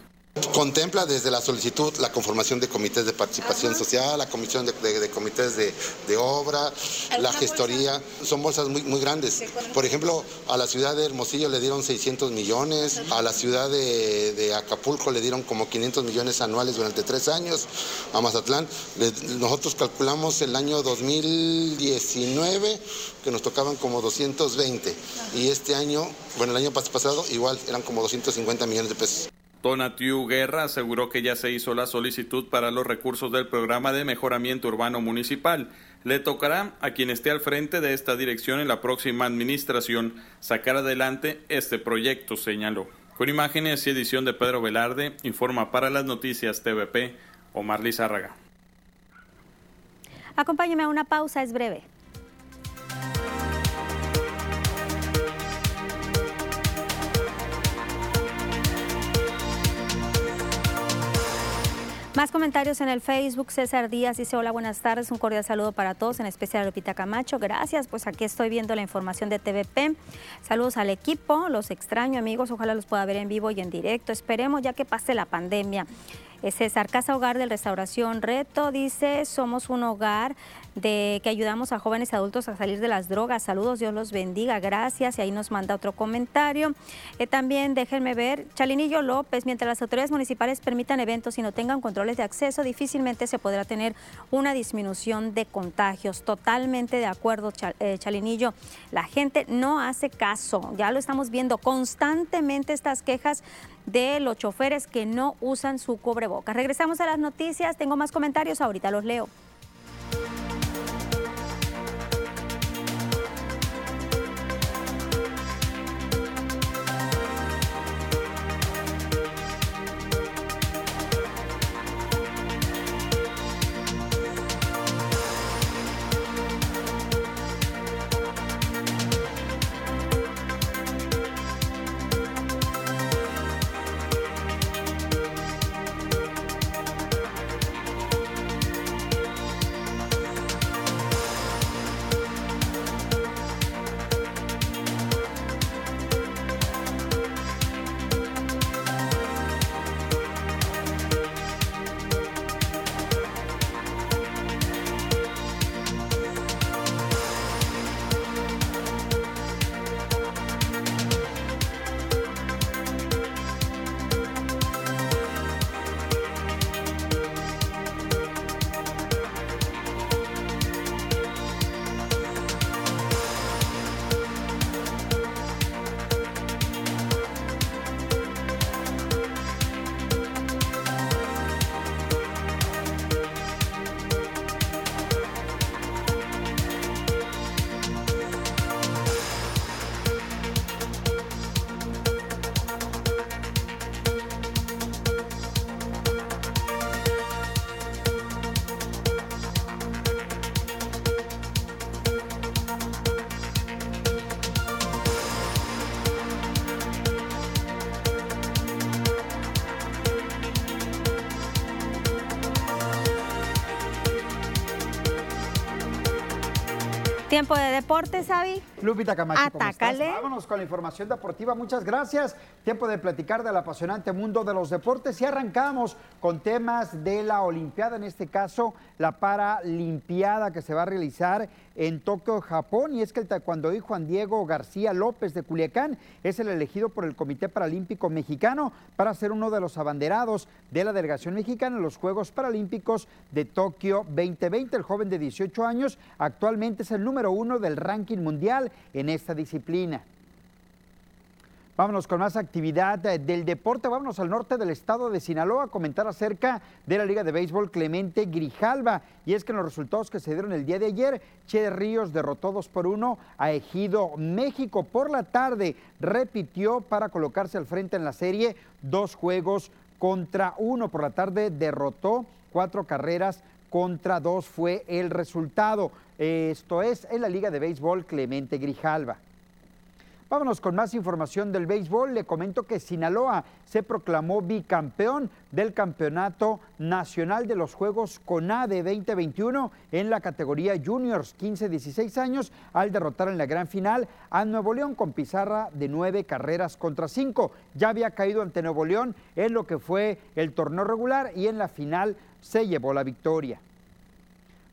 Contempla 0.53 1.05
desde 1.05 1.29
la 1.31 1.41
solicitud 1.41 1.93
la 1.99 2.11
conformación 2.11 2.59
de 2.59 2.67
comités 2.67 3.05
de 3.05 3.13
participación 3.13 3.75
social, 3.75 4.17
la 4.17 4.27
comisión 4.27 4.65
de, 4.65 4.73
comités 5.09 5.55
de, 5.55 5.73
obra, 6.17 6.73
la 7.19 7.31
gestoría. 7.33 8.01
Son 8.23 8.41
bolsas 8.41 8.67
muy, 8.67 8.81
muy 8.83 8.99
grandes. 8.99 9.43
Por 9.73 9.85
ejemplo, 9.85 10.23
a 10.47 10.57
la 10.57 10.67
ciudad 10.67 10.95
de 10.95 11.05
Hermosillo 11.05 11.49
le 11.49 11.59
dieron 11.59 11.83
600 11.83 12.31
millones, 12.31 13.01
a 13.11 13.21
la 13.21 13.31
ciudad 13.33 13.69
de, 13.69 14.53
Acapulco 14.55 15.11
le 15.11 15.21
dieron 15.21 15.43
como 15.43 15.69
500 15.69 16.03
millones 16.03 16.41
anuales 16.41 16.75
durante 16.75 17.03
tres 17.03 17.27
años, 17.27 17.67
a 18.13 18.21
Mazatlán. 18.21 18.67
nosotros 19.39 19.75
calculamos 19.75 20.41
el 20.41 20.55
año 20.55 20.81
2019 20.81 22.79
que 23.23 23.31
nos 23.31 23.41
tocaban 23.41 23.75
como 23.75 24.01
220 24.01 24.95
y 25.35 25.49
este 25.49 25.75
año, 25.75 26.07
bueno, 26.37 26.51
el 26.53 26.57
año 26.57 26.71
pasado 26.71 27.23
igual 27.31 27.59
eran 27.67 27.81
como 27.81 28.01
250 28.01 28.65
millones 28.65 28.89
de 28.89 28.95
pesos. 28.95 29.29
Tonatiu 29.61 30.25
Guerra 30.25 30.63
aseguró 30.63 31.09
que 31.09 31.21
ya 31.21 31.35
se 31.35 31.51
hizo 31.51 31.73
la 31.73 31.85
solicitud 31.85 32.47
para 32.49 32.71
los 32.71 32.87
recursos 32.87 33.31
del 33.31 33.47
programa 33.47 33.91
de 33.91 34.05
mejoramiento 34.05 34.69
urbano 34.69 35.01
municipal. 35.01 35.69
Le 36.05 36.19
tocará 36.19 36.73
a 36.79 36.91
quien 36.91 37.09
esté 37.09 37.29
al 37.29 37.41
frente 37.41 37.81
de 37.81 37.93
esta 37.93 38.15
dirección 38.15 38.61
en 38.61 38.69
la 38.69 38.79
próxima 38.79 39.25
administración 39.25 40.15
sacar 40.39 40.77
adelante 40.77 41.41
este 41.49 41.77
proyecto, 41.77 42.37
señaló. 42.37 42.87
Con 43.17 43.27
imágenes 43.27 43.85
y 43.85 43.89
edición 43.89 44.23
de 44.23 44.33
Pedro 44.33 44.61
Velarde, 44.61 45.17
informa 45.23 45.71
para 45.71 45.89
las 45.89 46.05
noticias 46.05 46.63
TVP 46.63 47.17
Omar 47.51 47.81
Lizárraga. 47.81 48.33
Acompáñeme 50.37 50.83
a 50.83 50.87
una 50.87 51.03
pausa, 51.03 51.43
es 51.43 51.51
breve. 51.51 51.83
Más 62.19 62.31
comentarios 62.31 62.81
en 62.81 62.89
el 62.89 62.99
Facebook. 62.99 63.49
César 63.49 63.89
Díaz 63.89 64.17
dice, 64.17 64.35
hola, 64.35 64.51
buenas 64.51 64.81
tardes. 64.81 65.09
Un 65.09 65.17
cordial 65.17 65.41
saludo 65.45 65.71
para 65.71 65.93
todos, 65.93 66.19
en 66.19 66.25
especial 66.25 66.63
a 66.63 66.65
Lupita 66.65 66.93
Camacho. 66.93 67.39
Gracias, 67.39 67.87
pues 67.87 68.07
aquí 68.07 68.25
estoy 68.25 68.49
viendo 68.49 68.75
la 68.75 68.81
información 68.81 69.29
de 69.29 69.39
TVP. 69.39 69.95
Saludos 70.41 70.75
al 70.75 70.89
equipo, 70.89 71.47
los 71.47 71.71
extraño 71.71 72.19
amigos. 72.19 72.51
Ojalá 72.51 72.75
los 72.75 72.85
pueda 72.85 73.05
ver 73.05 73.15
en 73.15 73.29
vivo 73.29 73.51
y 73.51 73.61
en 73.61 73.69
directo. 73.69 74.11
Esperemos 74.11 74.61
ya 74.61 74.73
que 74.73 74.83
pase 74.83 75.13
la 75.13 75.23
pandemia. 75.23 75.87
César 76.51 76.89
Casa 76.89 77.15
Hogar 77.15 77.37
de 77.37 77.45
Restauración 77.45 78.21
Reto 78.21 78.73
dice, 78.73 79.23
somos 79.23 79.69
un 79.69 79.83
hogar 79.83 80.35
de 80.75 81.19
que 81.23 81.29
ayudamos 81.29 81.71
a 81.71 81.79
jóvenes 81.79 82.13
adultos 82.13 82.47
a 82.47 82.55
salir 82.55 82.79
de 82.79 82.87
las 82.87 83.09
drogas. 83.09 83.43
Saludos, 83.43 83.79
Dios 83.79 83.93
los 83.93 84.11
bendiga, 84.11 84.59
gracias. 84.59 85.17
Y 85.17 85.21
ahí 85.21 85.31
nos 85.31 85.51
manda 85.51 85.75
otro 85.75 85.91
comentario. 85.91 86.73
Eh, 87.17 87.27
también 87.27 87.73
déjenme 87.73 88.13
ver, 88.13 88.45
Chalinillo 88.55 89.01
López, 89.01 89.45
mientras 89.45 89.67
las 89.67 89.81
autoridades 89.81 90.11
municipales 90.11 90.59
permitan 90.59 90.99
eventos 90.99 91.37
y 91.37 91.41
no 91.41 91.51
tengan 91.51 91.81
controles 91.81 92.17
de 92.17 92.23
acceso, 92.23 92.63
difícilmente 92.63 93.27
se 93.27 93.39
podrá 93.39 93.65
tener 93.65 93.95
una 94.31 94.53
disminución 94.53 95.33
de 95.33 95.45
contagios. 95.45 96.23
Totalmente 96.23 96.97
de 96.97 97.05
acuerdo, 97.05 97.51
eh, 97.79 97.97
Chalinillo. 97.97 98.53
La 98.91 99.03
gente 99.03 99.45
no 99.47 99.79
hace 99.79 100.09
caso, 100.09 100.73
ya 100.77 100.91
lo 100.91 100.99
estamos 100.99 101.29
viendo 101.29 101.57
constantemente 101.57 102.73
estas 102.73 103.01
quejas 103.01 103.43
de 103.85 104.19
los 104.19 104.37
choferes 104.37 104.87
que 104.87 105.05
no 105.05 105.35
usan 105.41 105.79
su 105.79 105.97
cubrebocas. 105.97 106.55
Regresamos 106.55 106.99
a 107.01 107.05
las 107.05 107.19
noticias, 107.19 107.77
tengo 107.77 107.95
más 107.95 108.11
comentarios, 108.11 108.61
ahorita 108.61 108.91
los 108.91 109.03
leo. 109.03 109.27
Tiempo 217.39 217.55
de 217.55 217.71
deportes, 217.71 218.27
Xavi. 218.27 218.61
Lupita 218.81 219.15
Camacho, 219.15 219.39
¿cómo 219.53 219.63
estás? 219.63 219.75
Atácale. 219.77 220.11
Vámonos 220.11 220.45
con 220.45 220.57
la 220.57 220.63
información 220.63 221.07
deportiva. 221.07 221.55
Muchas 221.55 221.85
gracias. 221.85 222.35
Tiempo 222.65 222.85
de 222.85 222.97
platicar 222.97 223.43
del 223.43 223.55
apasionante 223.55 224.11
mundo 224.11 224.43
de 224.43 224.53
los 224.53 224.69
deportes 224.69 225.21
y 225.21 225.25
arrancamos 225.25 225.95
con 226.29 226.41
temas 226.41 227.03
de 227.03 227.23
la 227.23 227.41
Olimpiada, 227.41 227.95
en 227.95 228.03
este 228.03 228.27
caso 228.27 228.75
la 228.99 229.13
Paralimpiada 229.13 230.51
que 230.51 230.61
se 230.61 230.75
va 230.75 230.83
a 230.83 230.85
realizar 230.85 231.49
en 231.75 232.01
Tokio, 232.01 232.39
Japón. 232.39 232.93
Y 232.93 233.01
es 233.01 233.11
que 233.11 233.21
el 233.21 233.27
taekwondoí 233.27 233.79
Juan 233.79 234.05
Diego 234.05 234.45
García 234.45 234.93
López 234.93 235.33
de 235.33 235.41
Culiacán 235.41 235.97
es 236.23 236.39
el 236.39 236.49
elegido 236.49 236.89
por 236.89 237.05
el 237.05 237.15
Comité 237.15 237.49
Paralímpico 237.49 238.11
Mexicano 238.11 238.71
para 238.95 239.15
ser 239.15 239.31
uno 239.31 239.49
de 239.49 239.59
los 239.59 239.79
abanderados 239.79 240.47
de 240.69 240.83
la 240.83 240.93
delegación 240.93 241.33
mexicana 241.33 241.77
en 241.77 241.81
los 241.81 241.97
Juegos 241.97 242.29
Paralímpicos 242.29 243.07
de 243.31 243.45
Tokio 243.45 244.05
2020. 244.09 244.77
El 244.77 244.83
joven 244.83 245.09
de 245.09 245.17
18 245.17 245.65
años 245.65 245.97
actualmente 246.19 246.83
es 246.83 246.91
el 246.91 247.03
número 247.03 247.31
uno 247.31 247.57
del 247.57 247.75
ranking 247.75 248.19
mundial 248.19 248.71
en 248.93 249.09
esta 249.09 249.33
disciplina. 249.33 250.03
Vámonos 251.79 252.07
con 252.07 252.19
más 252.19 252.35
actividad 252.35 253.05
eh, 253.05 253.19
del 253.19 253.45
deporte. 253.45 253.87
Vámonos 253.87 254.19
al 254.19 254.29
norte 254.29 254.57
del 254.57 254.69
estado 254.69 255.09
de 255.09 255.21
Sinaloa 255.21 255.63
a 255.63 255.67
comentar 255.67 256.07
acerca 256.07 256.61
de 256.85 256.97
la 256.97 257.05
Liga 257.05 257.23
de 257.23 257.31
Béisbol 257.31 257.71
Clemente 257.71 258.25
Grijalva. 258.25 259.01
Y 259.25 259.33
es 259.33 259.45
que 259.45 259.53
en 259.53 259.59
los 259.59 259.65
resultados 259.67 260.09
que 260.09 260.19
se 260.19 260.33
dieron 260.33 260.51
el 260.51 260.65
día 260.65 260.77
de 260.77 260.87
ayer, 260.87 261.21
Che 261.47 261.69
Ríos 261.69 262.11
derrotó 262.11 262.51
2 262.51 262.67
por 262.67 262.85
1 262.85 263.17
a 263.37 263.51
Ejido 263.53 264.17
México. 264.17 264.83
Por 264.83 265.09
la 265.09 265.23
tarde 265.23 265.77
repitió 266.01 266.81
para 266.81 267.07
colocarse 267.07 267.57
al 267.57 267.65
frente 267.65 267.95
en 267.95 268.03
la 268.03 268.11
serie 268.11 268.57
dos 268.81 269.15
juegos 269.15 269.71
contra 269.99 270.55
uno. 270.57 270.89
Por 270.89 271.01
la 271.01 271.11
tarde 271.11 271.49
derrotó 271.49 272.25
cuatro 272.51 272.83
carreras 272.83 273.41
contra 273.69 274.19
dos 274.19 274.47
fue 274.47 274.83
el 274.89 275.09
resultado. 275.09 275.93
Esto 276.17 276.81
es 276.83 277.07
en 277.09 277.21
la 277.21 277.29
Liga 277.29 277.49
de 277.49 277.59
Béisbol 277.59 278.05
Clemente 278.05 278.57
Grijalva. 278.57 279.15
Vámonos 280.29 280.61
con 280.61 280.75
más 280.75 280.93
información 280.93 281.51
del 281.51 281.65
béisbol. 281.65 282.13
Le 282.13 282.23
comento 282.23 282.61
que 282.61 282.79
Sinaloa 282.79 283.43
se 283.65 283.81
proclamó 283.81 284.43
bicampeón 284.43 285.31
del 285.51 285.73
Campeonato 285.73 286.59
Nacional 286.77 287.47
de 287.47 287.55
los 287.55 287.73
Juegos 287.73 288.21
CONADE 288.25 288.83
2021 288.83 289.71
en 289.91 290.11
la 290.11 290.21
categoría 290.21 290.79
Juniors 290.85 291.35
15-16 291.35 292.15
años 292.19 292.51
al 292.73 292.91
derrotar 292.91 293.29
en 293.29 293.39
la 293.39 293.47
gran 293.47 293.67
final 293.67 294.07
a 294.29 294.45
Nuevo 294.45 294.75
León 294.75 294.93
con 294.93 295.13
pizarra 295.13 295.69
de 295.73 295.87
nueve 295.87 296.23
carreras 296.25 296.77
contra 296.77 297.07
cinco. 297.07 297.49
Ya 297.73 297.89
había 297.89 298.11
caído 298.11 298.43
ante 298.43 298.61
Nuevo 298.61 298.85
León 298.85 299.15
en 299.35 299.53
lo 299.53 299.65
que 299.65 299.79
fue 299.79 300.19
el 300.35 300.53
torneo 300.53 300.83
regular 300.83 301.31
y 301.35 301.47
en 301.47 301.57
la 301.57 301.69
final 301.69 302.15
se 302.39 302.67
llevó 302.67 302.93
la 302.93 303.03
victoria. 303.03 303.59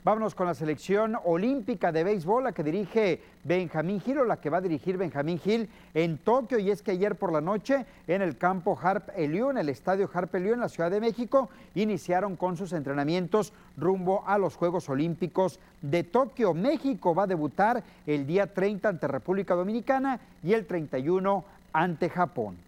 Vámonos 0.06 0.36
con 0.36 0.46
la 0.46 0.54
selección 0.54 1.16
olímpica 1.24 1.90
de 1.90 2.04
béisbol, 2.04 2.44
la 2.44 2.52
que 2.52 2.62
dirige 2.62 3.20
Benjamín 3.42 4.00
Gil, 4.00 4.18
o 4.18 4.24
la 4.24 4.40
que 4.40 4.50
va 4.50 4.58
a 4.58 4.60
dirigir 4.60 4.96
Benjamín 4.96 5.40
Gil 5.40 5.68
en 5.94 6.18
Tokio. 6.18 6.60
Y 6.60 6.70
es 6.70 6.80
que 6.80 6.92
ayer 6.92 7.16
por 7.16 7.32
la 7.32 7.40
noche, 7.40 7.86
en 8.06 8.22
el 8.22 8.38
campo 8.38 8.78
Harp 8.80 9.08
Eliú, 9.16 9.50
en 9.50 9.58
el 9.58 9.68
estadio 9.68 10.08
Harp 10.14 10.32
Eliú, 10.36 10.54
en 10.54 10.60
la 10.60 10.68
Ciudad 10.68 10.92
de 10.92 11.00
México, 11.00 11.50
iniciaron 11.74 12.36
con 12.36 12.56
sus 12.56 12.72
entrenamientos 12.72 13.52
rumbo 13.76 14.22
a 14.28 14.38
los 14.38 14.54
Juegos 14.54 14.88
Olímpicos 14.88 15.58
de 15.82 16.04
Tokio. 16.04 16.54
México 16.54 17.12
va 17.12 17.24
a 17.24 17.26
debutar 17.26 17.82
el 18.06 18.28
día 18.28 18.54
30 18.54 18.88
ante 18.88 19.08
República 19.08 19.56
Dominicana 19.56 20.20
y 20.40 20.52
el 20.52 20.66
31 20.66 21.44
ante 21.72 22.10
Japón. 22.10 22.65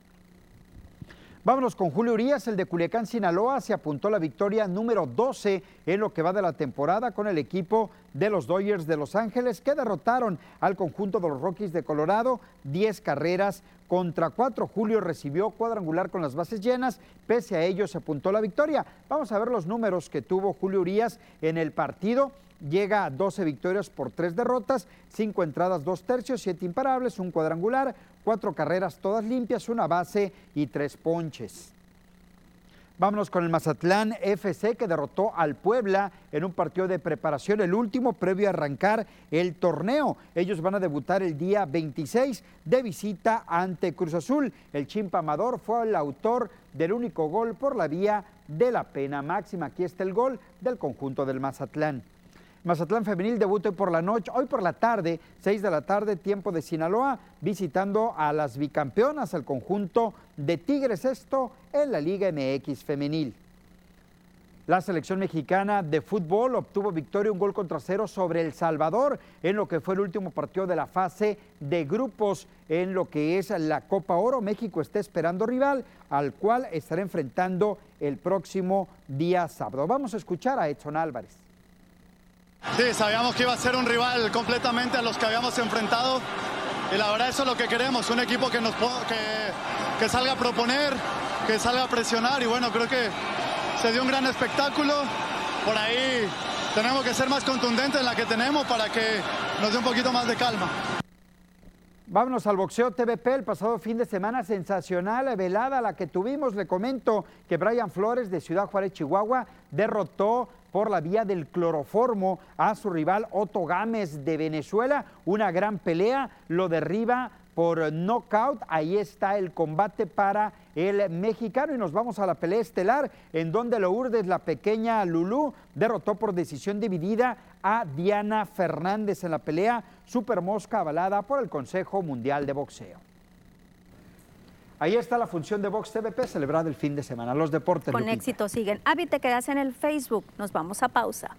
Vámonos 1.48 1.76
con 1.76 1.90
Julio 1.90 2.12
Urias, 2.12 2.46
el 2.46 2.56
de 2.56 2.66
Culiacán, 2.66 3.06
Sinaloa, 3.06 3.62
se 3.62 3.72
apuntó 3.72 4.10
la 4.10 4.18
victoria 4.18 4.68
número 4.68 5.06
12 5.06 5.62
en 5.86 5.98
lo 5.98 6.12
que 6.12 6.20
va 6.20 6.34
de 6.34 6.42
la 6.42 6.52
temporada 6.52 7.12
con 7.12 7.26
el 7.26 7.38
equipo 7.38 7.88
de 8.12 8.28
los 8.28 8.46
Dodgers 8.46 8.86
de 8.86 8.98
Los 8.98 9.16
Ángeles, 9.16 9.62
que 9.62 9.74
derrotaron 9.74 10.38
al 10.60 10.76
conjunto 10.76 11.20
de 11.20 11.30
los 11.30 11.40
Rockies 11.40 11.72
de 11.72 11.84
Colorado 11.84 12.38
10 12.64 13.00
carreras 13.00 13.62
contra 13.88 14.28
4. 14.28 14.66
Julio 14.66 15.00
recibió 15.00 15.48
cuadrangular 15.48 16.10
con 16.10 16.20
las 16.20 16.34
bases 16.34 16.60
llenas, 16.60 17.00
pese 17.26 17.56
a 17.56 17.64
ello 17.64 17.88
se 17.88 17.96
apuntó 17.96 18.30
la 18.30 18.42
victoria. 18.42 18.84
Vamos 19.08 19.32
a 19.32 19.38
ver 19.38 19.48
los 19.48 19.64
números 19.64 20.10
que 20.10 20.20
tuvo 20.20 20.52
Julio 20.52 20.82
Urias 20.82 21.18
en 21.40 21.56
el 21.56 21.72
partido 21.72 22.30
llega 22.68 23.04
a 23.04 23.10
12 23.10 23.44
victorias 23.44 23.90
por 23.90 24.10
3 24.10 24.34
derrotas, 24.34 24.86
5 25.10 25.42
entradas, 25.42 25.84
2 25.84 26.02
tercios, 26.02 26.42
7 26.42 26.64
imparables, 26.64 27.18
un 27.18 27.30
cuadrangular, 27.30 27.94
4 28.28 28.52
carreras 28.52 28.98
todas 28.98 29.24
limpias, 29.24 29.70
una 29.70 29.86
base 29.86 30.30
y 30.54 30.66
3 30.66 30.98
ponches. 30.98 31.70
Vámonos 32.98 33.30
con 33.30 33.42
el 33.42 33.48
Mazatlán 33.48 34.12
FC 34.20 34.76
que 34.76 34.86
derrotó 34.86 35.34
al 35.34 35.54
Puebla 35.54 36.12
en 36.30 36.44
un 36.44 36.52
partido 36.52 36.86
de 36.86 36.98
preparación, 36.98 37.62
el 37.62 37.72
último 37.72 38.12
previo 38.12 38.46
a 38.46 38.50
arrancar 38.50 39.06
el 39.30 39.54
torneo. 39.54 40.18
Ellos 40.34 40.60
van 40.60 40.74
a 40.74 40.78
debutar 40.78 41.22
el 41.22 41.38
día 41.38 41.64
26 41.64 42.44
de 42.66 42.82
visita 42.82 43.44
ante 43.46 43.94
Cruz 43.94 44.12
Azul. 44.12 44.52
El 44.74 44.86
Chimpa 44.86 45.20
Amador 45.20 45.58
fue 45.58 45.84
el 45.84 45.96
autor 45.96 46.50
del 46.74 46.92
único 46.92 47.30
gol 47.30 47.54
por 47.54 47.76
la 47.76 47.88
vía 47.88 48.24
de 48.46 48.70
la 48.70 48.84
pena 48.84 49.22
máxima. 49.22 49.66
Aquí 49.66 49.84
está 49.84 50.02
el 50.02 50.12
gol 50.12 50.38
del 50.60 50.76
conjunto 50.76 51.24
del 51.24 51.40
Mazatlán. 51.40 52.02
Mazatlán 52.64 53.04
Femenil 53.04 53.38
debuta 53.38 53.68
hoy 53.68 53.74
por 53.74 53.92
la 53.92 54.02
noche, 54.02 54.30
hoy 54.34 54.46
por 54.46 54.62
la 54.62 54.72
tarde, 54.72 55.20
6 55.42 55.62
de 55.62 55.70
la 55.70 55.82
tarde, 55.82 56.16
tiempo 56.16 56.50
de 56.50 56.60
Sinaloa, 56.60 57.18
visitando 57.40 58.14
a 58.16 58.32
las 58.32 58.58
bicampeonas, 58.58 59.32
al 59.32 59.44
conjunto 59.44 60.12
de 60.36 60.58
Tigres, 60.58 61.04
esto 61.04 61.52
en 61.72 61.92
la 61.92 62.00
Liga 62.00 62.30
MX 62.32 62.82
Femenil. 62.82 63.32
La 64.66 64.82
selección 64.82 65.20
mexicana 65.20 65.82
de 65.82 66.02
fútbol 66.02 66.56
obtuvo 66.56 66.92
victoria 66.92 67.32
un 67.32 67.38
gol 67.38 67.54
contra 67.54 67.80
cero 67.80 68.06
sobre 68.06 68.42
El 68.42 68.52
Salvador 68.52 69.18
en 69.42 69.56
lo 69.56 69.66
que 69.66 69.80
fue 69.80 69.94
el 69.94 70.00
último 70.00 70.30
partido 70.30 70.66
de 70.66 70.76
la 70.76 70.86
fase 70.86 71.38
de 71.58 71.86
grupos 71.86 72.46
en 72.68 72.92
lo 72.92 73.06
que 73.08 73.38
es 73.38 73.48
la 73.48 73.80
Copa 73.80 74.16
Oro. 74.16 74.42
México 74.42 74.82
está 74.82 74.98
esperando 74.98 75.46
rival 75.46 75.86
al 76.10 76.34
cual 76.34 76.66
estará 76.70 77.00
enfrentando 77.00 77.78
el 77.98 78.18
próximo 78.18 78.88
día 79.06 79.48
sábado. 79.48 79.86
Vamos 79.86 80.12
a 80.12 80.18
escuchar 80.18 80.58
a 80.58 80.68
Edson 80.68 80.98
Álvarez. 80.98 81.47
Sí, 82.76 82.92
sabíamos 82.92 83.34
que 83.34 83.42
iba 83.44 83.52
a 83.52 83.56
ser 83.56 83.76
un 83.76 83.86
rival 83.86 84.30
completamente 84.30 84.96
a 84.96 85.02
los 85.02 85.16
que 85.16 85.26
habíamos 85.26 85.56
enfrentado 85.58 86.20
y 86.94 86.96
la 86.96 87.10
verdad 87.10 87.28
eso 87.28 87.42
es 87.42 87.48
lo 87.48 87.56
que 87.56 87.68
queremos, 87.68 88.08
un 88.10 88.20
equipo 88.20 88.50
que, 88.50 88.60
nos, 88.60 88.74
que, 88.74 89.50
que 89.98 90.08
salga 90.08 90.32
a 90.32 90.36
proponer, 90.36 90.94
que 91.46 91.58
salga 91.58 91.84
a 91.84 91.88
presionar 91.88 92.42
y 92.42 92.46
bueno, 92.46 92.70
creo 92.70 92.88
que 92.88 93.10
se 93.80 93.92
dio 93.92 94.02
un 94.02 94.08
gran 94.08 94.26
espectáculo. 94.26 94.94
Por 95.64 95.76
ahí 95.76 96.28
tenemos 96.74 97.04
que 97.04 97.14
ser 97.14 97.28
más 97.28 97.44
contundentes 97.44 98.00
en 98.00 98.06
la 98.06 98.14
que 98.14 98.24
tenemos 98.26 98.66
para 98.66 98.88
que 98.88 99.20
nos 99.60 99.72
dé 99.72 99.78
un 99.78 99.84
poquito 99.84 100.12
más 100.12 100.26
de 100.26 100.36
calma. 100.36 100.68
Vámonos 102.10 102.46
al 102.46 102.56
boxeo 102.56 102.90
TVP 102.90 103.34
el 103.34 103.44
pasado 103.44 103.78
fin 103.78 103.98
de 103.98 104.06
semana, 104.06 104.42
sensacional 104.42 105.36
velada 105.36 105.82
la 105.82 105.94
que 105.94 106.06
tuvimos. 106.06 106.54
Le 106.54 106.66
comento 106.66 107.26
que 107.46 107.58
Brian 107.58 107.90
Flores 107.90 108.30
de 108.30 108.40
Ciudad 108.40 108.66
Juárez, 108.66 108.94
Chihuahua, 108.94 109.46
derrotó 109.70 110.48
por 110.72 110.90
la 110.90 111.00
vía 111.00 111.24
del 111.24 111.46
cloroformo 111.46 112.38
a 112.56 112.74
su 112.74 112.90
rival 112.90 113.26
Otto 113.30 113.64
Gámez 113.64 114.24
de 114.24 114.36
Venezuela. 114.36 115.04
Una 115.24 115.50
gran 115.50 115.78
pelea, 115.78 116.30
lo 116.48 116.68
derriba 116.68 117.30
por 117.54 117.92
knockout. 117.92 118.62
Ahí 118.68 118.96
está 118.96 119.36
el 119.36 119.52
combate 119.52 120.06
para 120.06 120.52
el 120.76 121.10
mexicano 121.10 121.74
y 121.74 121.78
nos 121.78 121.90
vamos 121.90 122.18
a 122.20 122.26
la 122.26 122.34
pelea 122.34 122.60
estelar 122.60 123.10
en 123.32 123.50
donde 123.50 123.80
Lourdes, 123.80 124.26
la 124.26 124.38
pequeña 124.38 125.04
Lulú, 125.04 125.52
derrotó 125.74 126.14
por 126.14 126.34
decisión 126.34 126.78
dividida 126.78 127.36
a 127.62 127.84
Diana 127.84 128.46
Fernández 128.46 129.24
en 129.24 129.32
la 129.32 129.38
pelea 129.38 129.82
Super 130.04 130.40
Mosca 130.40 130.80
avalada 130.80 131.22
por 131.22 131.42
el 131.42 131.48
Consejo 131.48 132.00
Mundial 132.02 132.46
de 132.46 132.52
Boxeo. 132.52 133.07
Ahí 134.80 134.94
está 134.94 135.18
la 135.18 135.26
función 135.26 135.60
de 135.60 135.68
Vox 135.68 135.90
TVP 135.92 136.26
celebrada 136.26 136.68
el 136.68 136.74
fin 136.76 136.94
de 136.94 137.02
semana. 137.02 137.34
Los 137.34 137.50
deportes. 137.50 137.90
Con 137.92 138.02
Lupita. 138.02 138.14
éxito 138.14 138.48
siguen. 138.48 138.80
Avi, 138.84 139.06
te 139.06 139.18
quedas 139.18 139.48
en 139.48 139.58
el 139.58 139.72
Facebook. 139.74 140.24
Nos 140.38 140.52
vamos 140.52 140.82
a 140.82 140.88
pausa. 140.88 141.30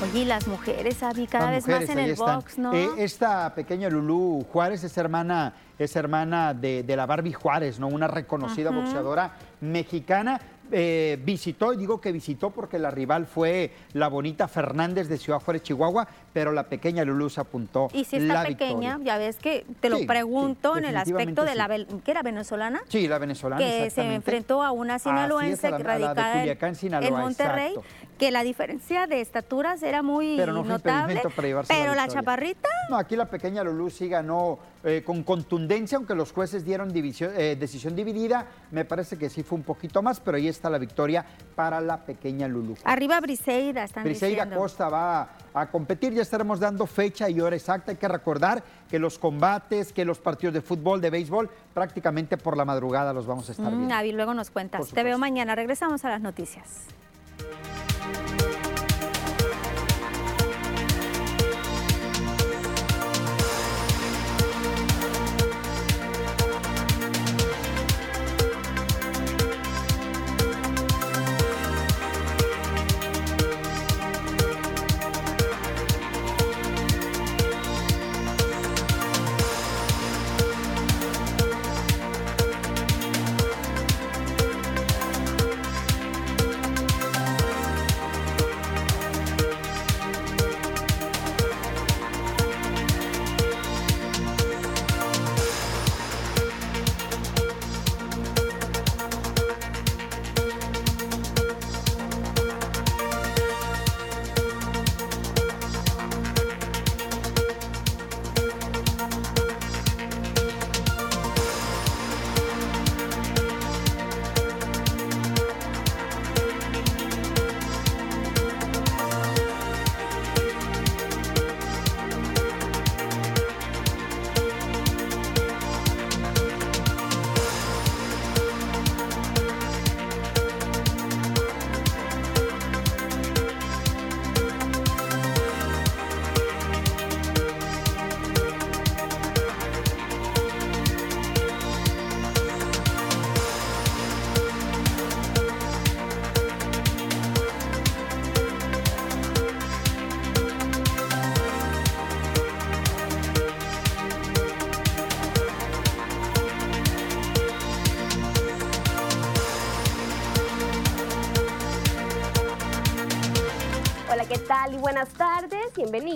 Oye, 0.00 0.20
y 0.20 0.24
las 0.24 0.46
mujeres, 0.46 1.02
Avi, 1.02 1.26
cada 1.26 1.50
Las 1.50 1.66
vez 1.66 1.80
más 1.80 1.90
en 1.90 1.98
el 1.98 2.10
están. 2.10 2.36
box, 2.36 2.56
¿no? 2.58 2.72
Eh, 2.72 2.88
esta 2.98 3.52
pequeña 3.52 3.90
Lulú 3.90 4.46
Juárez 4.52 4.84
es 4.84 4.96
hermana, 4.96 5.52
es 5.76 5.96
hermana 5.96 6.54
de, 6.54 6.84
de 6.84 6.96
la 6.96 7.04
Barbie 7.04 7.32
Juárez, 7.32 7.80
¿no? 7.80 7.88
Una 7.88 8.06
reconocida 8.06 8.70
boxeadora 8.70 9.32
mexicana. 9.60 10.40
Eh, 10.70 11.18
visitó, 11.24 11.72
y 11.72 11.76
digo 11.76 12.00
que 12.00 12.12
visitó 12.12 12.50
porque 12.50 12.78
la 12.78 12.90
rival 12.90 13.26
fue 13.26 13.72
la 13.94 14.08
bonita 14.08 14.48
Fernández 14.48 15.08
de 15.08 15.16
Ciudad 15.16 15.40
Juárez, 15.40 15.62
Chihuahua, 15.62 16.06
pero 16.38 16.52
la 16.52 16.68
pequeña 16.68 17.04
Lulú 17.04 17.28
se 17.30 17.40
apuntó 17.40 17.88
y 17.92 18.04
si 18.04 18.14
está 18.18 18.32
la 18.34 18.42
pequeña, 18.44 18.94
victoria. 18.98 19.14
ya 19.14 19.18
ves 19.18 19.36
que 19.38 19.66
te 19.80 19.90
lo 19.90 19.96
Sí, 19.98 20.06
pregunto 20.06 20.74
sí, 20.74 20.78
en 20.78 20.84
el 20.84 20.96
aspecto 20.96 21.42
de 21.44 21.56
la, 21.56 21.66
que 22.04 22.10
era 22.12 22.22
venezolana, 22.22 22.80
Sí, 22.86 23.08
la 23.08 23.18
venezolana, 23.18 23.60
que 23.60 23.90
se 23.90 24.14
enfrentó 24.14 24.62
a 24.62 24.70
una 24.70 25.00
sinaloense 25.00 25.54
es, 25.54 25.62
la- 25.64 25.70
la 25.70 25.78
de 25.78 25.84
radicada 25.84 26.32
en- 26.34 26.38
Culiacán, 26.42 26.76
Sinaloa, 26.76 27.08
en 27.08 27.14
Monterrey, 27.16 27.72
exacto. 27.74 27.88
que 28.20 28.30
la 28.30 28.44
diferencia 28.44 29.08
de 29.08 29.20
estaturas 29.20 29.82
era 29.82 30.02
muy 30.04 30.36
Pero 30.36 30.52
no 30.52 30.60
fue 30.62 30.68
notable. 30.74 31.20
para 31.34 31.48
llevarse 31.48 31.72
la 31.72 31.78
pero 31.80 31.94
la, 31.96 32.02
victoria. 32.02 32.20
chaparrita, 32.20 32.68
No, 32.88 32.96
aquí 32.98 33.16
la 33.16 33.26
pequeña 33.26 33.64
Lulú 33.64 33.90
sí 33.90 34.08
ganó 34.08 34.60
eh, 34.84 35.02
con 35.04 35.24
contundencia, 35.24 35.96
aunque 35.96 36.14
los 36.14 36.30
jueces 36.30 36.64
dieron 36.64 36.92
división- 36.92 37.32
eh, 37.36 37.56
decisión 37.58 37.96
dividida. 37.96 38.46
Me 38.70 38.84
parece 38.84 39.18
que 39.18 39.28
sí 39.28 39.42
fue 39.42 39.58
un 39.58 39.64
poquito 39.64 40.02
más, 40.02 40.20
pero 40.20 40.36
ahí 40.36 40.46
está 40.46 40.70
la 40.70 40.78
victoria 40.78 41.26
para 41.56 41.80
la 41.80 41.96
pequeña 42.06 42.46
Lulú. 42.46 42.76
arriba 42.84 43.20
Briseida, 43.20 43.82
están 43.82 44.04
Briseida 44.04 44.44
diciendo. 44.44 44.56
Costa 44.56 44.88
va 44.88 45.30
a 45.52 45.66
competir, 45.68 46.12
ya 46.14 46.22
estaremos 46.28 46.60
dando 46.60 46.86
fecha 46.86 47.28
y 47.30 47.40
hora 47.40 47.56
exacta. 47.56 47.90
Hay 47.90 47.96
que 47.96 48.06
recordar 48.08 48.62
que 48.88 48.98
los 48.98 49.18
combates, 49.18 49.92
que 49.92 50.04
los 50.04 50.18
partidos 50.18 50.54
de 50.54 50.60
fútbol, 50.60 51.00
de 51.00 51.10
béisbol, 51.10 51.48
prácticamente 51.74 52.36
por 52.36 52.56
la 52.56 52.64
madrugada 52.64 53.12
los 53.12 53.26
vamos 53.26 53.48
a 53.48 53.52
estar 53.52 53.70
Mm, 53.72 53.76
viendo. 53.76 53.94
Avi, 53.94 54.12
luego 54.12 54.34
nos 54.34 54.50
cuentas. 54.50 54.88
Te 54.90 55.02
veo 55.02 55.18
mañana. 55.18 55.54
Regresamos 55.54 56.04
a 56.04 56.10
las 56.10 56.20
noticias. 56.20 56.84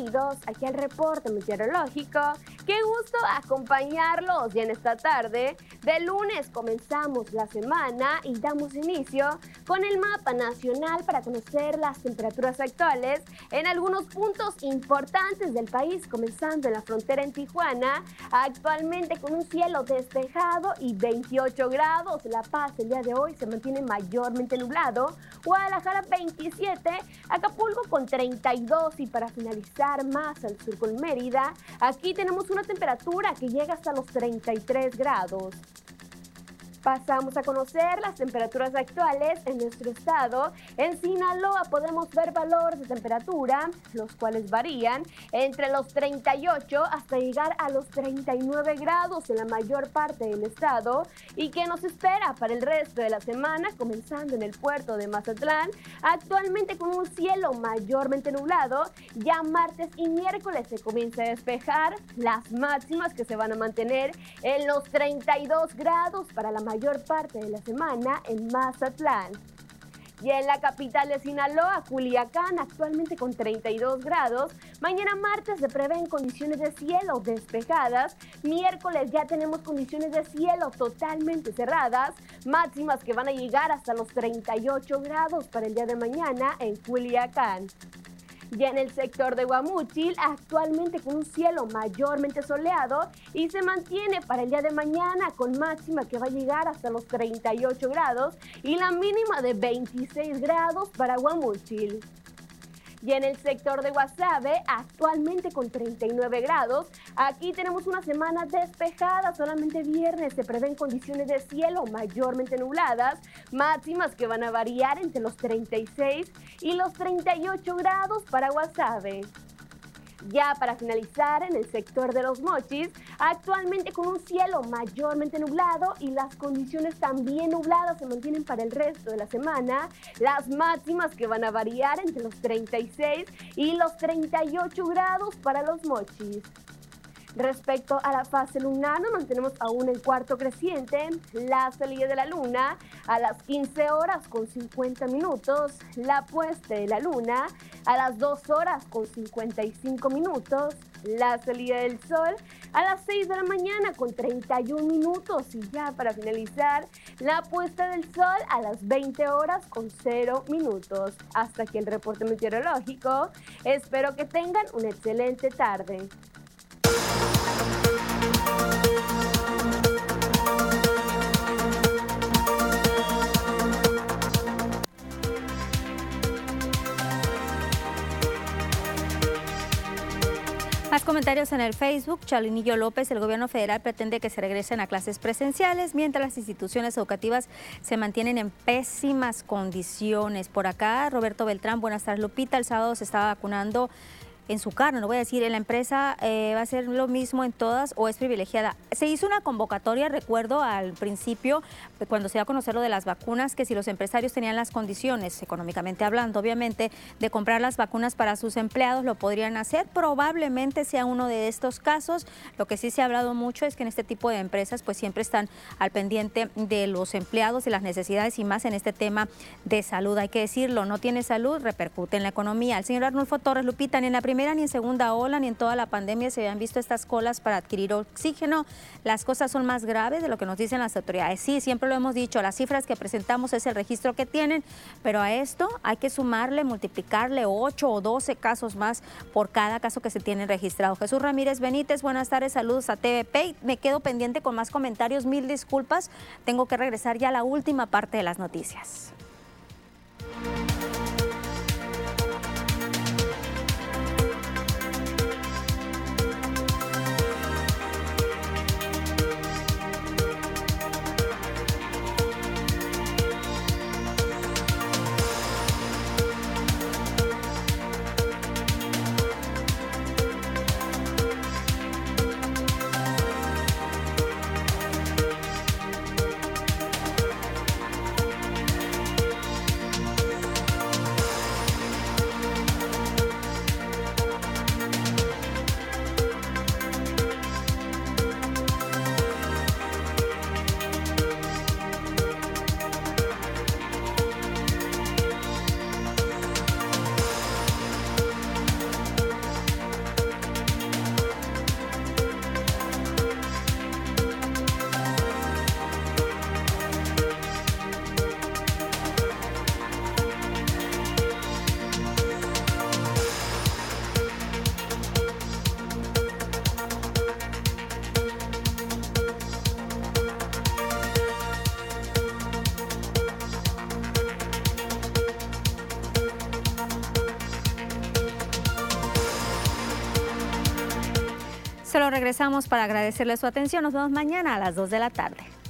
Bienvenidos 0.03 0.39
aquí 0.49 0.67
al 0.67 0.75
reporte 0.75 1.31
meteorológico. 1.31 2.19
Qué 2.67 2.75
gusto 2.83 3.19
acompañarlos 3.37 4.53
ya 4.53 4.65
en 4.65 4.73
esta 4.73 4.97
tarde. 4.97 5.57
De 5.83 6.01
lunes 6.01 6.51
comenzamos 6.51 7.33
la 7.33 7.47
semana 7.47 8.21
y 8.25 8.37
damos 8.41 8.75
inicio 8.75 9.39
con 9.67 9.85
el 9.85 9.99
mapa 9.99 10.33
nacional 10.33 11.05
para 11.05 11.23
conocer 11.23 11.79
las 11.79 11.99
temperaturas 11.99 12.61
actuales 12.61 13.23
en 13.51 13.67
algunos 13.67 14.05
puntos 14.05 14.55
importantes 14.63 15.55
del 15.55 15.67
país, 15.67 16.07
comenzando 16.07 16.69
en 16.69 16.75
la 16.75 16.83
frontera 16.83 17.23
en 17.23 17.33
Tijuana, 17.33 18.05
actualmente 18.31 19.19
con 19.21 19.35
un 19.35 19.43
cielo 19.43 19.83
despejado 19.83 20.75
y 20.81 20.95
28 20.95 21.69
grados. 21.69 22.25
La 22.25 22.43
Paz 22.43 22.73
el 22.79 22.89
día 22.89 23.03
de 23.03 23.15
hoy 23.15 23.35
se 23.35 23.47
mantiene 23.47 23.83
mayormente 23.83 24.57
nublado. 24.59 25.17
Guadalajara 25.45 26.03
27, 26.03 26.91
Acapulco 27.29 27.83
con 27.89 28.07
32 28.07 29.01
y 29.01 29.07
para 29.07 29.29
finalizar 29.29 30.05
más 30.07 30.45
al 30.45 30.59
sur 30.59 30.79
con 30.79 30.97
Mérida, 30.97 31.55
aquí 31.81 32.15
tenemos 32.15 32.51
una 32.51 32.63
temperatura 32.63 33.35
que 33.35 33.49
llega 33.49 33.75
hasta 33.75 33.93
los 33.93 34.07
33 34.07 34.97
grados. 34.97 35.55
Pasamos 36.83 37.37
a 37.37 37.43
conocer 37.43 38.01
las 38.01 38.17
temperaturas 38.17 38.75
actuales 38.75 39.39
en 39.47 39.59
nuestro 39.59 39.91
estado. 39.91 40.53
En 40.77 41.01
Sinaloa 41.01 41.63
podemos 41.71 42.11
ver 42.11 42.33
valores 42.33 42.81
de 42.81 42.87
temperatura, 42.87 43.71
los 43.93 44.17
cuales 44.17 44.51
varían 44.51 45.05
entre 45.31 45.71
los 45.71 45.87
38 45.89 46.83
hasta 46.91 47.19
llegar 47.19 47.55
a 47.59 47.71
los 47.71 47.87
39 47.89 48.75
grados 48.77 49.31
en 49.31 49.37
la 49.37 49.45
mayor 49.45 49.91
parte 49.91 50.25
del 50.25 50.43
estado. 50.43 51.07
¿Y 51.37 51.51
que 51.51 51.67
nos 51.67 51.85
espera 51.85 52.35
para 52.39 52.53
el 52.53 52.63
resto 52.63 53.01
de 53.01 53.11
la 53.11 53.21
semana? 53.21 53.69
Comenzando 53.79 54.35
en 54.35 54.43
el 54.43 54.51
puerto 54.51 54.97
de 54.97 55.07
Mazatlán, 55.07 55.71
actualmente 56.03 56.77
con 56.77 56.97
un 56.97 57.07
cielo 57.07 57.53
mayormente 57.53 58.33
nublado. 58.33 58.91
Ya 59.15 59.43
martes 59.45 59.91
y 59.97 60.09
miércoles 60.09 60.67
se 60.69 60.81
comienza 60.81 61.23
a 61.23 61.27
despejar 61.27 61.95
las 62.17 62.51
máximas 62.51 63.15
que 63.15 63.25
se 63.25 63.37
van 63.37 63.53
a 63.53 63.57
mantener 63.57 64.11
en 64.43 64.67
los 64.67 64.83
32 64.85 65.77
grados 65.77 66.27
para 66.35 66.51
la 66.51 66.61
mayor 66.73 67.05
parte 67.05 67.39
de 67.39 67.51
la 67.51 67.59
semana 67.59 68.23
en 68.27 68.49
Mazatlán. 68.49 69.33
Y 70.23 70.31
en 70.31 70.47
la 70.47 70.61
capital 70.61 71.09
de 71.09 71.19
Sinaloa, 71.19 71.83
Culiacán, 71.87 72.59
actualmente 72.61 73.17
con 73.17 73.35
32 73.35 74.05
grados. 74.05 74.53
Mañana 74.81 75.17
martes 75.17 75.59
se 75.59 75.69
prevén 75.69 76.07
condiciones 76.07 76.61
de 76.61 76.71
cielo 76.73 77.19
despejadas. 77.19 78.17
Miércoles 78.45 79.11
ya 79.11 79.27
tenemos 79.27 79.59
condiciones 79.63 80.13
de 80.13 80.25
cielo 80.25 80.71
totalmente 80.71 81.53
cerradas. 81.53 82.15
Máximas 82.47 83.03
que 83.03 83.13
van 83.13 83.29
a 83.29 83.33
llegar 83.33 83.73
hasta 83.73 83.95
los 83.95 84.07
38 84.09 85.01
grados 85.01 85.49
para 85.49 85.67
el 85.67 85.75
día 85.75 85.87
de 85.87 85.97
mañana 85.97 86.55
en 86.61 86.77
Culiacán. 86.77 87.67
Ya 88.57 88.69
en 88.69 88.77
el 88.77 88.93
sector 88.93 89.35
de 89.35 89.45
Guamúchil, 89.45 90.15
actualmente 90.19 91.01
con 91.01 91.17
un 91.17 91.25
cielo 91.25 91.65
mayormente 91.73 92.43
soleado 92.43 93.09
y 93.33 93.49
se 93.49 93.63
mantiene 93.63 94.21
para 94.21 94.43
el 94.43 94.51
día 94.51 94.61
de 94.61 94.71
mañana 94.71 95.31
con 95.35 95.59
máxima 95.59 96.05
que 96.05 96.19
va 96.19 96.27
a 96.27 96.31
llegar 96.31 96.69
hasta 96.69 96.91
los 96.91 97.07
38 97.07 97.89
grados 97.89 98.35
y 98.63 98.77
la 98.77 98.93
mínima 98.93 99.41
de 99.41 99.55
26 99.55 100.41
grados 100.43 100.91
para 100.91 101.17
Guamúchil. 101.17 102.01
Y 103.03 103.13
en 103.13 103.25
el 103.25 103.37
sector 103.37 103.83
de 103.83 103.91
Guasave, 103.91 104.63
actualmente 104.69 105.51
con 105.51 105.71
39 105.71 106.41
grados, 106.41 106.87
aquí 107.17 107.53
tenemos 107.53 107.89
una 107.89 108.01
semana 108.01 108.47
despejada, 108.47 109.35
solamente 109.35 109.83
viernes 109.83 110.35
se 110.35 110.45
prevén 110.45 110.77
condiciones 110.77 111.27
de 111.27 111.41
cielo 111.41 111.85
mayormente 111.91 112.57
nubladas, 112.57 113.19
máximas 113.51 114.15
que 114.15 114.29
van 114.29 114.45
a 114.45 114.53
variar 114.53 115.01
entre 115.01 115.21
los 115.21 115.37
36 115.37 116.31
y 116.61 116.75
los 116.75 116.93
38 116.93 117.75
grados 117.75 118.23
para 118.31 118.51
Guasave. 118.51 119.23
Ya 120.29 120.55
para 120.59 120.77
finalizar, 120.77 121.43
en 121.43 121.57
el 121.57 121.71
sector 121.71 122.13
de 122.15 122.23
los 122.23 122.41
mochis, 122.41 122.89
actualmente 123.19 123.93
con 123.93 124.09
un 124.09 124.21
cielo 124.21 124.63
mayormente 124.63 125.39
nublado 125.39 125.95
y 126.01 126.11
las 126.11 126.37
condiciones 126.37 126.97
también 126.97 127.51
nubladas 127.51 127.99
se 127.99 128.07
mantienen 128.07 128.45
para 128.45 128.63
el 128.63 128.71
resto 128.71 129.11
de 129.11 129.17
la 129.17 129.27
semana. 129.27 129.89
Las 130.21 130.49
máximas 130.49 131.15
que 131.15 131.27
van 131.27 131.45
a 131.45 131.51
variar 131.51 132.01
entre 132.01 132.23
los 132.23 132.35
36 132.37 133.27
y 133.57 133.73
los 133.77 133.97
38 133.97 134.85
grados 134.87 135.37
para 135.37 135.63
los 135.63 135.85
mochis. 135.85 136.43
Respecto 137.37 137.99
a 138.03 138.13
la 138.13 138.25
fase 138.25 138.61
lunar, 138.61 139.01
nos 139.01 139.13
mantenemos 139.13 139.53
aún 139.61 139.89
en 139.89 139.99
cuarto 140.01 140.37
creciente. 140.37 141.09
La 141.33 141.71
salida 141.73 142.07
de 142.07 142.17
la 142.17 142.27
luna 142.27 142.77
a 143.07 143.19
las 143.19 143.43
15 143.45 143.91
horas 143.91 144.29
con 144.29 144.47
50 144.47 145.07
minutos. 145.07 145.73
La 145.97 146.27
puesta 146.27 146.75
de 146.75 146.87
la 146.87 147.01
luna 147.01 147.47
a 147.87 147.97
las 147.97 148.19
2 148.19 148.51
horas 148.51 148.85
con 148.91 149.07
55 149.07 150.11
minutos. 150.11 150.75
la 151.03 151.37
salida 151.39 151.79
del 151.79 151.99
sol 152.01 152.37
a 152.73 152.83
las 152.83 153.01
6 153.07 153.29
de 153.29 153.35
la 153.35 153.43
mañana 153.43 153.93
con 153.97 154.15
31 154.15 154.85
minutos 154.87 155.53
y 155.53 155.61
ya 155.71 155.91
para 155.91 156.13
finalizar 156.13 156.87
la 157.19 157.43
puesta 157.43 157.89
del 157.89 158.05
sol 158.15 158.39
a 158.49 158.61
las 158.63 158.87
20 158.87 159.29
horas 159.29 159.67
con 159.67 159.91
0 159.91 160.45
minutos. 160.49 161.15
Hasta 161.35 161.65
aquí 161.65 161.79
el 161.79 161.87
reporte 161.87 162.25
meteorológico. 162.25 163.31
Espero 163.65 164.15
que 164.15 164.25
tengan 164.27 164.65
una 164.75 164.91
excelente 164.91 165.49
tarde. 165.51 166.09
Comentarios 181.05 181.51
en 181.51 181.61
el 181.61 181.75
Facebook. 181.75 182.21
Chalinillo 182.25 182.77
López, 182.77 183.11
el 183.11 183.19
gobierno 183.19 183.49
federal 183.49 183.81
pretende 183.81 184.21
que 184.21 184.31
se 184.31 184.41
regresen 184.41 184.79
a 184.79 184.87
clases 184.87 185.19
presenciales 185.19 185.97
mientras 185.97 186.25
las 186.25 186.39
instituciones 186.39 186.97
educativas 186.97 187.49
se 187.83 187.97
mantienen 187.97 188.39
en 188.39 188.51
pésimas 188.51 189.43
condiciones. 189.43 190.49
Por 190.49 190.69
acá, 190.69 191.11
Roberto 191.11 191.45
Beltrán, 191.45 191.81
buenas 191.81 192.05
tardes. 192.05 192.23
Lupita, 192.23 192.57
el 192.57 192.65
sábado 192.65 192.95
se 192.95 193.03
estaba 193.03 193.27
vacunando 193.27 193.91
en 194.49 194.59
su 194.59 194.71
carne, 194.71 195.01
no 195.01 195.07
voy 195.07 195.17
a 195.17 195.21
decir, 195.21 195.43
en 195.43 195.53
la 195.53 195.59
empresa 195.59 196.17
eh, 196.21 196.53
va 196.55 196.63
a 196.63 196.67
ser 196.67 196.87
lo 196.87 197.07
mismo 197.07 197.45
en 197.45 197.53
todas 197.53 197.95
o 197.97 198.09
es 198.09 198.17
privilegiada. 198.17 198.77
Se 198.91 199.07
hizo 199.07 199.27
una 199.27 199.41
convocatoria, 199.41 200.09
recuerdo 200.09 200.63
al 200.63 200.93
principio, 200.93 201.63
cuando 202.09 202.29
se 202.29 202.35
dio 202.35 202.43
a 202.43 202.45
conocer 202.45 202.75
lo 202.75 202.81
de 202.81 202.89
las 202.89 203.05
vacunas, 203.05 203.55
que 203.55 203.65
si 203.65 203.75
los 203.75 203.89
empresarios 203.89 204.33
tenían 204.33 204.57
las 204.57 204.71
condiciones, 204.71 205.43
económicamente 205.43 206.05
hablando, 206.05 206.41
obviamente, 206.41 206.91
de 207.21 207.31
comprar 207.31 207.61
las 207.61 207.77
vacunas 207.77 208.15
para 208.15 208.37
sus 208.37 208.57
empleados, 208.57 209.05
lo 209.05 209.15
podrían 209.15 209.57
hacer. 209.57 209.87
Probablemente 209.87 210.85
sea 210.85 211.05
uno 211.05 211.29
de 211.29 211.49
estos 211.49 211.79
casos. 211.79 212.27
Lo 212.59 212.67
que 212.67 212.77
sí 212.77 212.91
se 212.91 213.03
ha 213.03 213.05
hablado 213.05 213.35
mucho 213.35 213.65
es 213.65 213.77
que 213.77 213.85
en 213.85 213.89
este 213.89 214.05
tipo 214.05 214.29
de 214.29 214.39
empresas, 214.39 214.83
pues 214.83 214.97
siempre 214.97 215.23
están 215.23 215.49
al 215.79 215.91
pendiente 215.91 216.49
de 216.57 216.89
los 216.89 217.15
empleados 217.15 217.67
y 217.67 217.71
las 217.71 217.83
necesidades 217.83 218.39
y 218.39 218.45
más 218.45 218.65
en 218.65 218.75
este 218.75 218.93
tema 218.93 219.29
de 219.65 219.83
salud. 219.83 220.19
Hay 220.19 220.29
que 220.29 220.41
decirlo, 220.41 220.85
no 220.85 220.99
tiene 220.99 221.23
salud, 221.23 221.61
repercute 221.63 222.17
en 222.17 222.25
la 222.25 222.31
economía. 222.31 222.79
El 222.79 222.85
señor 222.85 223.05
Arnulfo 223.05 223.39
Torres 223.39 223.65
Lupita, 223.65 223.99
en 223.99 224.13
la 224.13 224.21
primera 224.21 224.32
ni 224.35 224.63
en 224.63 224.69
segunda 224.69 225.15
ola 225.15 225.41
ni 225.41 225.49
en 225.49 225.55
toda 225.55 225.77
la 225.77 225.87
pandemia 225.87 226.31
se 226.31 226.41
habían 226.41 226.59
visto 226.59 226.81
estas 226.81 227.05
colas 227.05 227.41
para 227.41 227.57
adquirir 227.57 227.93
oxígeno. 227.93 228.65
Las 229.05 229.25
cosas 229.25 229.51
son 229.51 229.67
más 229.67 229.85
graves 229.85 230.23
de 230.23 230.29
lo 230.29 230.39
que 230.39 230.47
nos 230.47 230.57
dicen 230.57 230.79
las 230.79 230.97
autoridades. 230.97 231.39
Sí, 231.41 231.61
siempre 231.61 231.89
lo 231.89 231.95
hemos 231.95 232.15
dicho, 232.15 232.41
las 232.41 232.57
cifras 232.57 232.87
que 232.87 232.97
presentamos 232.97 233.53
es 233.53 233.67
el 233.67 233.75
registro 233.75 234.15
que 234.15 234.25
tienen, 234.25 234.65
pero 235.03 235.21
a 235.21 235.33
esto 235.33 235.69
hay 235.83 235.99
que 235.99 236.09
sumarle, 236.09 236.65
multiplicarle 236.65 237.45
8 237.45 237.91
o 237.91 238.01
12 238.01 238.37
casos 238.37 238.75
más 238.75 239.03
por 239.35 239.51
cada 239.51 239.81
caso 239.81 240.01
que 240.01 240.11
se 240.11 240.21
tiene 240.21 240.47
registrado. 240.47 240.97
Jesús 240.97 241.21
Ramírez 241.21 241.61
Benítez, 241.61 242.01
buenas 242.03 242.31
tardes, 242.31 242.53
saludos 242.53 242.89
a 242.89 242.97
TVP. 242.97 243.55
Me 243.63 243.77
quedo 243.77 244.01
pendiente 244.01 244.41
con 244.41 244.55
más 244.55 244.71
comentarios, 244.71 245.27
mil 245.27 245.47
disculpas. 245.47 246.11
Tengo 246.45 246.67
que 246.67 246.77
regresar 246.79 247.19
ya 247.19 247.29
a 247.29 247.33
la 247.33 247.45
última 247.45 247.87
parte 247.87 248.17
de 248.17 248.23
las 248.23 248.39
noticias. 248.39 249.13
Regresamos 332.33 332.67
para 332.67 332.85
agradecerle 332.85 333.37
su 333.37 333.47
atención. 333.47 333.83
Nos 333.83 333.93
vemos 333.93 334.11
mañana 334.11 334.55
a 334.55 334.59
las 334.59 334.75
2 334.75 334.89
de 334.89 334.99
la 334.99 335.11
tarde. 335.11 335.62